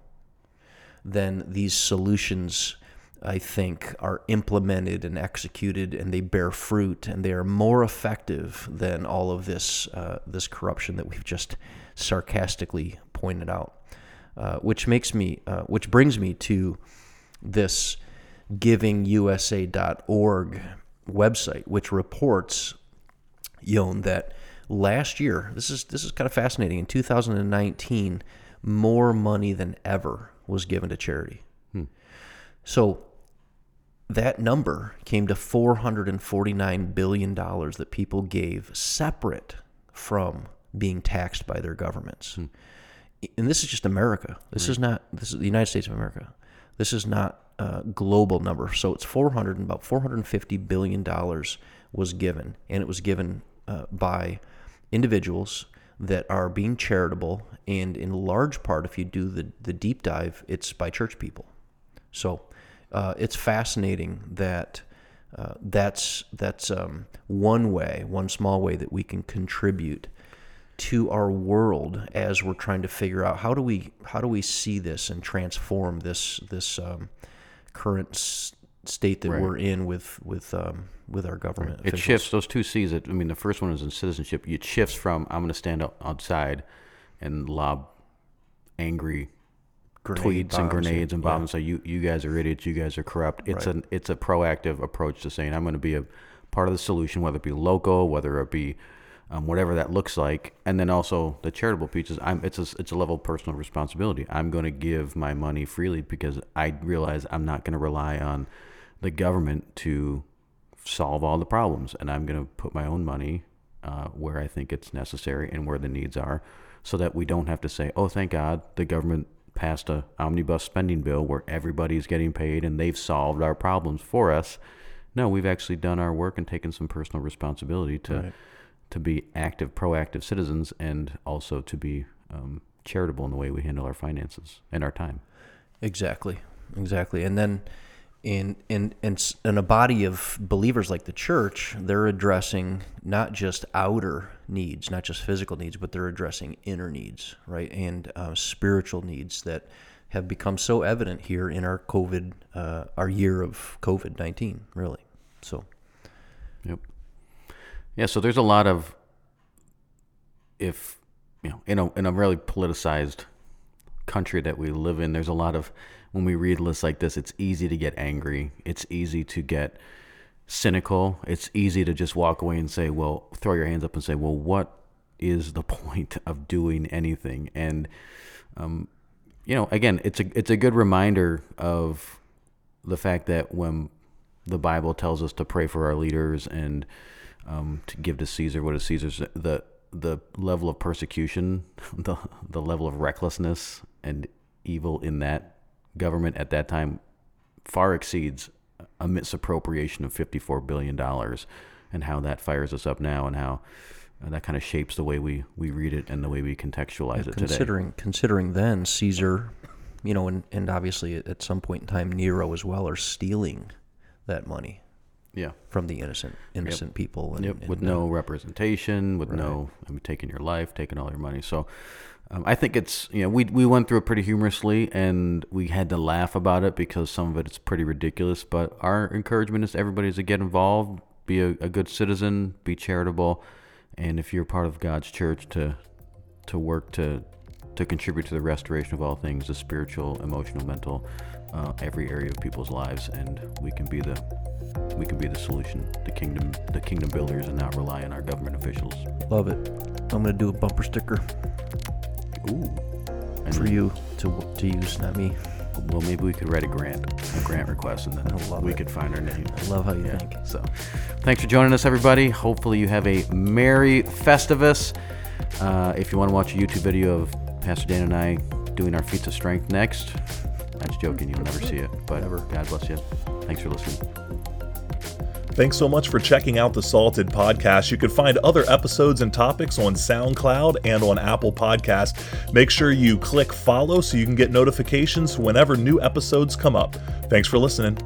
then 1.05 1.43
these 1.47 1.75
solutions, 1.75 2.77
I 3.21 3.37
think, 3.37 3.93
are 3.99 4.23
implemented 4.27 5.05
and 5.05 5.15
executed, 5.15 5.93
and 5.93 6.11
they 6.11 6.21
bear 6.21 6.49
fruit, 6.49 7.07
and 7.07 7.23
they 7.23 7.33
are 7.33 7.43
more 7.43 7.83
effective 7.83 8.67
than 8.67 9.05
all 9.05 9.29
of 9.29 9.45
this 9.45 9.87
uh, 9.89 10.19
this 10.25 10.47
corruption 10.47 10.95
that 10.95 11.07
we've 11.07 11.23
just 11.23 11.55
sarcastically 11.93 12.99
pointed 13.21 13.49
out. 13.49 13.77
Uh, 14.37 14.57
which 14.59 14.87
makes 14.87 15.13
me, 15.13 15.41
uh, 15.45 15.63
which 15.63 15.91
brings 15.91 16.17
me 16.17 16.33
to 16.33 16.77
this 17.41 17.97
givingusa.org 18.53 20.61
website, 21.09 21.67
which 21.67 21.91
reports, 21.91 22.73
Yon, 23.61 24.01
that 24.01 24.33
last 24.69 25.19
year, 25.19 25.51
this 25.53 25.69
is 25.69 25.83
this 25.83 26.05
is 26.05 26.13
kind 26.13 26.25
of 26.25 26.33
fascinating. 26.33 26.79
In 26.79 26.85
2019, 26.85 28.23
more 28.63 29.11
money 29.11 29.51
than 29.51 29.75
ever 29.83 30.31
was 30.47 30.63
given 30.63 30.87
to 30.89 30.97
charity. 30.97 31.41
So 32.63 33.03
that 34.09 34.39
number 34.39 34.95
came 35.05 35.27
to 35.27 35.35
449 35.35 36.91
billion 36.93 37.33
dollars 37.33 37.77
that 37.77 37.91
people 37.91 38.21
gave 38.21 38.71
separate 38.73 39.55
from 39.91 40.47
being 40.77 41.01
taxed 41.01 41.47
by 41.47 41.59
their 41.59 41.73
governments. 41.73 42.37
And 43.37 43.47
this 43.47 43.63
is 43.63 43.69
just 43.69 43.85
America. 43.85 44.37
This 44.51 44.67
is 44.67 44.79
not 44.79 45.03
this 45.13 45.31
is 45.31 45.39
the 45.39 45.45
United 45.45 45.67
States 45.67 45.87
of 45.87 45.93
America. 45.93 46.33
This 46.77 46.93
is 46.93 47.05
not 47.05 47.39
a 47.59 47.83
global 47.83 48.39
number. 48.39 48.73
So 48.73 48.93
it's 48.93 49.03
400 49.03 49.57
and 49.57 49.65
about 49.65 49.83
450 49.83 50.57
billion 50.57 51.03
dollars 51.03 51.57
was 51.93 52.13
given 52.13 52.55
and 52.69 52.81
it 52.81 52.87
was 52.87 53.01
given 53.01 53.41
uh, 53.67 53.85
by 53.91 54.39
individuals 54.91 55.65
that 55.99 56.25
are 56.29 56.49
being 56.49 56.75
charitable 56.75 57.47
and 57.67 57.95
in 57.95 58.11
large 58.11 58.63
part 58.63 58.85
if 58.85 58.97
you 58.97 59.05
do 59.05 59.29
the 59.29 59.51
the 59.61 59.73
deep 59.73 60.01
dive 60.01 60.43
it's 60.47 60.73
by 60.73 60.89
church 60.89 61.19
people. 61.19 61.45
So 62.11 62.41
uh, 62.91 63.13
it's 63.17 63.35
fascinating 63.35 64.23
that 64.31 64.81
uh, 65.37 65.53
that's 65.61 66.25
that's 66.33 66.69
um, 66.71 67.05
one 67.27 67.71
way, 67.71 68.03
one 68.07 68.27
small 68.27 68.61
way 68.61 68.75
that 68.75 68.91
we 68.91 69.03
can 69.03 69.23
contribute 69.23 70.07
to 70.81 71.11
our 71.11 71.29
world 71.29 72.01
as 72.13 72.41
we're 72.43 72.55
trying 72.55 72.81
to 72.81 72.87
figure 72.87 73.23
out 73.23 73.37
how 73.37 73.53
do 73.53 73.61
we 73.61 73.91
how 74.03 74.19
do 74.19 74.27
we 74.27 74.41
see 74.41 74.79
this 74.79 75.09
and 75.11 75.21
transform 75.21 75.99
this 75.99 76.39
this 76.49 76.79
um, 76.79 77.09
current 77.73 78.09
s- 78.13 78.53
state 78.85 79.21
that 79.21 79.29
Right. 79.29 79.41
we're 79.41 79.57
in 79.57 79.85
with 79.85 80.19
with 80.23 80.53
um, 80.55 80.85
with 81.07 81.25
our 81.25 81.35
government. 81.37 81.81
It 81.83 81.99
shifts 81.99 82.31
those 82.31 82.47
two 82.47 82.63
C's. 82.63 82.93
It, 82.93 83.07
I 83.07 83.11
mean, 83.11 83.27
the 83.27 83.35
first 83.35 83.61
one 83.61 83.71
is 83.71 83.81
in 83.83 83.91
citizenship. 83.91 84.47
It 84.47 84.63
shifts 84.63 84.95
from 84.95 85.27
I'm 85.29 85.41
going 85.41 85.49
to 85.49 85.53
stand 85.53 85.83
outside 86.01 86.63
and 87.19 87.47
lob 87.47 87.87
angry 88.79 89.29
Grenade 90.03 90.49
tweets 90.49 90.57
and 90.57 90.67
grenades 90.67 91.13
and 91.13 91.23
yeah. 91.23 91.29
bombs 91.29 91.41
and 91.41 91.49
say 91.51 91.59
you 91.59 91.79
you 91.85 91.99
guys 91.99 92.25
are 92.25 92.35
idiots. 92.35 92.65
You 92.65 92.73
guys 92.73 92.97
are 92.97 93.03
corrupt. 93.03 93.47
It's 93.47 93.67
an 93.67 93.85
it's 93.91 94.09
a 94.09 94.15
proactive 94.15 94.81
approach 94.81 95.21
to 95.21 95.29
saying 95.29 95.53
I'm 95.53 95.61
going 95.63 95.73
to 95.73 95.79
be 95.79 95.93
a 95.93 96.05
part 96.49 96.67
of 96.67 96.73
the 96.73 96.79
solution, 96.79 97.21
whether 97.21 97.37
it 97.37 97.43
be 97.43 97.51
local, 97.51 98.09
whether 98.09 98.39
it 98.39 98.49
be 98.49 98.77
um, 99.31 99.47
whatever 99.47 99.75
that 99.75 99.91
looks 99.91 100.17
like, 100.17 100.53
and 100.65 100.77
then 100.77 100.89
also 100.89 101.37
the 101.41 101.51
charitable 101.51 101.87
piece 101.87 102.11
is 102.11 102.19
I'm 102.21 102.41
it's 102.43 102.59
a 102.59 102.67
it's 102.77 102.91
a 102.91 102.95
level 102.95 103.15
of 103.15 103.23
personal 103.23 103.57
responsibility. 103.57 104.25
I'm 104.29 104.51
going 104.51 104.65
to 104.65 104.71
give 104.71 105.15
my 105.15 105.33
money 105.33 105.63
freely 105.63 106.01
because 106.01 106.39
I 106.53 106.75
realize 106.81 107.25
I'm 107.31 107.45
not 107.45 107.63
going 107.63 107.71
to 107.71 107.79
rely 107.79 108.17
on 108.17 108.45
the 108.99 109.09
government 109.09 109.73
to 109.77 110.23
solve 110.83 111.23
all 111.23 111.37
the 111.37 111.45
problems, 111.45 111.95
and 111.99 112.11
I'm 112.11 112.25
going 112.25 112.39
to 112.39 112.45
put 112.57 112.73
my 112.73 112.85
own 112.85 113.05
money 113.05 113.43
uh, 113.83 114.09
where 114.09 114.37
I 114.37 114.47
think 114.47 114.73
it's 114.73 114.93
necessary 114.93 115.49
and 115.49 115.65
where 115.65 115.79
the 115.79 115.87
needs 115.87 116.17
are, 116.17 116.43
so 116.83 116.97
that 116.97 117.15
we 117.15 117.23
don't 117.23 117.47
have 117.47 117.61
to 117.61 117.69
say, 117.69 117.93
"Oh, 117.95 118.09
thank 118.09 118.31
God, 118.31 118.61
the 118.75 118.83
government 118.83 119.27
passed 119.53 119.89
a 119.89 120.03
omnibus 120.19 120.63
spending 120.63 121.01
bill 121.01 121.25
where 121.25 121.43
everybody's 121.47 122.05
getting 122.05 122.33
paid 122.33 122.65
and 122.65 122.77
they've 122.77 122.97
solved 122.97 123.41
our 123.41 123.55
problems 123.55 124.01
for 124.01 124.29
us." 124.29 124.59
No, 125.15 125.29
we've 125.29 125.45
actually 125.45 125.77
done 125.77 125.99
our 125.99 126.13
work 126.13 126.37
and 126.37 126.45
taken 126.45 126.73
some 126.73 126.89
personal 126.89 127.23
responsibility 127.23 127.97
to 127.99 128.13
Right. 128.13 128.33
To 128.91 128.99
be 128.99 129.25
active, 129.35 129.73
proactive 129.75 130.23
citizens, 130.23 130.73
and 130.79 131.17
also 131.25 131.61
to 131.61 131.77
be 131.77 132.05
um, 132.29 132.61
charitable 132.85 133.25
in 133.25 133.31
the 133.31 133.37
way 133.37 133.51
we 133.51 133.61
handle 133.63 133.85
our 133.85 133.93
finances 133.93 134.61
and 134.71 134.83
our 134.83 134.91
time. 134.91 135.21
Exactly, 135.81 136.39
exactly. 136.77 137.23
And 137.23 137.37
then 137.37 137.61
in 138.23 138.55
in 138.69 138.93
in 139.01 139.17
in 139.43 139.57
a 139.57 139.63
body 139.63 140.05
of 140.05 140.37
believers 140.39 140.89
like 140.91 141.05
the 141.05 141.11
church, 141.11 141.75
they're 141.79 142.05
addressing 142.07 142.83
not 143.03 143.33
just 143.33 143.65
outer 143.73 144.29
needs, 144.47 144.91
not 144.91 145.03
just 145.03 145.23
physical 145.23 145.57
needs, 145.57 145.77
but 145.77 145.91
they're 145.91 146.07
addressing 146.07 146.57
inner 146.63 146.91
needs, 146.91 147.35
right, 147.47 147.71
and 147.71 148.11
uh, 148.15 148.35
spiritual 148.35 149.01
needs 149.01 149.41
that 149.43 149.65
have 150.09 150.27
become 150.27 150.57
so 150.57 150.83
evident 150.83 151.21
here 151.21 151.49
in 151.49 151.63
our 151.63 151.79
COVID, 151.79 152.33
uh, 152.53 152.83
our 152.97 153.09
year 153.09 153.41
of 153.41 153.77
COVID 153.81 154.19
nineteen, 154.19 154.65
really. 154.75 154.99
So, 155.41 155.65
Yep. 156.63 156.79
Yeah, 157.95 158.05
so 158.05 158.19
there's 158.19 158.37
a 158.37 158.41
lot 158.41 158.67
of 158.67 158.95
if 160.59 160.99
you 161.43 161.49
know 161.49 161.61
in 161.65 161.79
a 161.79 161.91
in 161.93 162.05
a 162.05 162.11
really 162.11 162.37
politicized 162.37 163.25
country 164.05 164.41
that 164.41 164.57
we 164.57 164.69
live 164.69 164.99
in, 164.99 165.13
there's 165.13 165.27
a 165.27 165.33
lot 165.33 165.55
of 165.55 165.71
when 166.11 166.25
we 166.25 166.35
read 166.35 166.59
lists 166.59 166.83
like 166.83 166.99
this, 166.99 167.17
it's 167.17 167.33
easy 167.37 167.67
to 167.67 167.77
get 167.77 167.93
angry. 167.97 168.51
It's 168.65 168.85
easy 168.89 169.23
to 169.25 169.41
get 169.41 169.77
cynical. 170.45 171.19
It's 171.25 171.49
easy 171.53 171.85
to 171.85 171.93
just 171.93 172.15
walk 172.15 172.41
away 172.41 172.57
and 172.57 172.69
say, 172.69 172.89
"Well, 172.89 173.27
throw 173.35 173.53
your 173.53 173.65
hands 173.65 173.83
up 173.83 173.93
and 173.93 174.03
say, 174.03 174.15
"Well, 174.15 174.35
what 174.35 174.77
is 175.19 175.53
the 175.53 175.63
point 175.79 176.17
of 176.25 176.47
doing 176.47 176.87
anything?" 176.87 177.49
And 177.55 177.87
um, 178.57 178.87
you 179.45 179.55
know, 179.55 179.67
again, 179.71 179.99
it's 180.03 180.19
a 180.19 180.25
it's 180.37 180.49
a 180.49 180.57
good 180.57 180.75
reminder 180.75 181.43
of 181.57 182.19
the 182.83 182.97
fact 182.97 183.25
that 183.27 183.53
when 183.53 183.89
the 184.45 184.57
Bible 184.57 184.93
tells 184.93 185.21
us 185.21 185.33
to 185.33 185.45
pray 185.45 185.67
for 185.67 185.85
our 185.85 185.95
leaders 185.95 186.47
and 186.47 186.85
um, 187.47 187.81
to 187.87 187.97
give 187.97 188.17
to 188.17 188.25
Caesar 188.25 188.63
what 188.63 188.75
is 188.75 188.83
Caesar's, 188.83 189.21
the 189.33 189.63
the 189.93 190.19
level 190.37 190.69
of 190.69 190.79
persecution, 190.79 191.65
the 191.97 192.15
the 192.47 192.61
level 192.61 192.87
of 192.87 192.99
recklessness 192.99 193.81
and 194.03 194.27
evil 194.63 194.99
in 194.99 195.19
that 195.19 195.57
government 195.97 196.37
at 196.37 196.49
that 196.51 196.67
time 196.67 196.99
far 197.65 197.93
exceeds 197.93 198.49
a 198.99 199.07
misappropriation 199.07 200.05
of 200.05 200.13
fifty 200.13 200.39
four 200.39 200.61
billion 200.61 200.95
dollars, 200.95 201.45
and 201.91 202.05
how 202.05 202.19
that 202.19 202.39
fires 202.39 202.73
us 202.73 202.85
up 202.85 202.99
now, 202.99 203.27
and 203.27 203.35
how 203.35 203.61
uh, 204.25 204.29
that 204.29 204.43
kind 204.43 204.55
of 204.55 204.63
shapes 204.63 204.95
the 204.95 205.03
way 205.03 205.19
we, 205.19 205.43
we 205.57 205.71
read 205.71 205.93
it 205.93 206.09
and 206.09 206.23
the 206.23 206.29
way 206.29 206.41
we 206.41 206.55
contextualize 206.55 207.21
it 207.21 207.25
today. 207.25 207.47
considering 207.47 207.93
considering 207.97 208.53
then 208.53 208.85
Caesar 208.85 209.51
you 210.03 210.13
know, 210.13 210.27
and, 210.27 210.43
and 210.51 210.69
obviously 210.69 211.15
at 211.15 211.41
some 211.41 211.61
point 211.61 211.83
in 211.83 211.87
time, 211.87 212.11
Nero 212.11 212.53
as 212.53 212.65
well 212.65 212.87
are 212.87 212.95
stealing 212.95 213.71
that 214.25 214.47
money 214.47 214.81
Yeah. 215.33 215.51
from 215.69 215.87
the 215.87 215.99
innocent 215.99 216.35
innocent 216.53 216.93
people. 216.93 217.35
And, 217.35 217.45
Yep, 217.45 217.57
and, 217.61 217.69
with 217.69 217.81
uh, 217.81 217.85
no 217.85 218.07
representation, 218.07 219.17
with 219.17 219.31
no 219.31 219.69
I 219.87 219.91
mean, 219.91 220.01
taking 220.01 220.29
your 220.29 220.39
life, 220.39 220.73
taking 220.73 220.97
all 220.97 221.09
your 221.09 221.19
money. 221.19 221.41
So 221.41 221.67
um, 222.29 222.43
I 222.45 222.55
think 222.55 222.75
it's 222.75 223.09
you 223.11 223.23
know 223.23 223.29
we 223.29 223.45
we 223.45 223.65
went 223.65 223.87
through 223.87 223.99
it 223.99 224.05
pretty 224.05 224.21
humorously, 224.21 224.89
and 224.93 225.45
we 225.51 225.67
had 225.67 225.89
to 225.89 225.97
laugh 225.97 226.33
about 226.35 226.63
it 226.63 226.75
because 226.75 227.11
some 227.11 227.29
of 227.29 227.37
it 227.37 227.51
is 227.51 227.57
pretty 227.57 227.83
ridiculous. 227.83 228.43
But 228.43 228.75
our 228.79 229.11
encouragement 229.13 229.63
is 229.63 229.75
everybody 229.75 230.11
to 230.11 230.23
get 230.23 230.39
involved, 230.39 231.01
be 231.25 231.41
a, 231.41 231.49
a 231.59 231.69
good 231.69 231.89
citizen, 231.89 232.55
be 232.63 232.75
charitable, 232.75 233.43
and 233.97 234.17
if 234.17 234.33
you're 234.33 234.45
part 234.45 234.65
of 234.65 234.79
God's 234.79 235.11
church, 235.11 235.49
to 235.49 235.75
to 236.47 236.57
work 236.57 236.91
to 236.93 237.23
to 237.75 237.85
contribute 237.85 238.25
to 238.27 238.33
the 238.33 238.41
restoration 238.41 238.93
of 238.93 239.01
all 239.01 239.15
things, 239.15 239.47
the 239.47 239.55
spiritual, 239.55 240.21
emotional, 240.21 240.65
mental, 240.65 241.05
uh, 241.53 241.73
every 241.81 242.09
area 242.09 242.29
of 242.29 242.37
people's 242.41 242.69
lives, 242.71 243.09
and 243.09 243.39
we 243.61 243.71
can 243.71 243.85
be 243.85 244.01
the 244.01 244.21
we 244.95 245.05
can 245.05 245.17
be 245.17 245.27
the 245.27 245.37
solution, 245.37 245.85
the 246.05 246.11
kingdom, 246.11 246.51
the 246.71 246.79
kingdom 246.79 247.09
builders, 247.09 247.45
and 247.47 247.57
not 247.57 247.75
rely 247.75 248.03
on 248.03 248.13
our 248.13 248.21
government 248.21 248.55
officials. 248.55 248.93
Love 249.29 249.47
it. 249.47 249.67
I'm 250.13 250.23
gonna 250.23 250.33
do 250.33 250.49
a 250.49 250.53
bumper 250.53 250.83
sticker 250.83 251.19
Ooh, 252.49 252.69
and 253.45 253.55
for 253.55 253.65
you 253.67 253.91
to 254.19 254.53
to 254.57 254.67
use, 254.67 254.99
not 254.99 255.15
me. 255.15 255.33
Well, 255.87 256.01
maybe 256.01 256.23
we 256.23 256.33
could 256.33 256.49
write 256.51 256.63
a 256.63 256.67
grant, 256.67 257.05
a 257.37 257.43
grant 257.43 257.67
request, 257.69 258.07
and 258.07 258.15
then 258.17 258.61
we 258.61 258.71
it. 258.71 258.77
could 258.77 258.91
find 258.91 259.15
our 259.15 259.21
name. 259.21 259.45
I 259.57 259.63
love 259.67 259.85
how 259.85 259.93
you 259.93 260.05
Yeah. 260.05 260.17
think. 260.17 260.35
So, 260.45 260.61
thanks 261.21 261.41
for 261.41 261.47
joining 261.47 261.73
us, 261.73 261.85
everybody. 261.85 262.29
Hopefully, 262.29 262.77
you 262.79 262.87
have 262.87 263.07
a 263.07 263.23
merry 263.33 264.03
Festivus. 264.03 264.93
Uh, 265.59 265.93
if 265.97 266.11
you 266.11 266.17
want 266.17 266.29
to 266.29 266.33
watch 266.35 266.53
a 266.53 266.57
YouTube 266.57 266.81
video 266.81 267.19
of 267.21 267.33
Pastor 267.61 267.87
Dan 267.87 268.03
and 268.03 268.15
I 268.15 268.35
doing 268.75 268.95
our 268.95 269.03
feats 269.03 269.27
of 269.27 269.33
strength 269.33 269.71
next, 269.71 270.13
that's 270.79 270.97
joking. 270.97 271.29
You'll 271.29 271.43
never 271.43 271.61
see 271.61 271.77
it. 271.77 271.89
But 272.07 272.23
ever. 272.23 272.39
God 272.39 272.67
bless 272.67 272.89
you. 272.89 272.97
Thanks 273.41 273.61
for 273.61 273.69
listening. 273.69 274.11
Thanks 275.53 275.77
so 275.77 275.89
much 275.89 276.07
for 276.07 276.17
checking 276.17 276.57
out 276.57 276.73
the 276.73 276.81
Salted 276.81 277.27
Podcast. 277.27 277.91
You 277.91 277.97
can 277.97 278.09
find 278.09 278.37
other 278.37 278.63
episodes 278.69 279.19
and 279.19 279.33
topics 279.33 279.77
on 279.77 279.95
SoundCloud 279.95 280.77
and 280.85 281.03
on 281.03 281.19
Apple 281.19 281.51
Podcast. 281.51 282.53
Make 282.53 282.69
sure 282.69 282.91
you 282.91 283.17
click 283.17 283.51
follow 283.51 283.99
so 283.99 284.15
you 284.15 284.25
can 284.25 284.35
get 284.35 284.49
notifications 284.49 285.37
whenever 285.37 285.75
new 285.75 286.01
episodes 286.01 286.55
come 286.55 286.77
up. 286.77 286.95
Thanks 287.29 287.49
for 287.49 287.57
listening. 287.57 287.97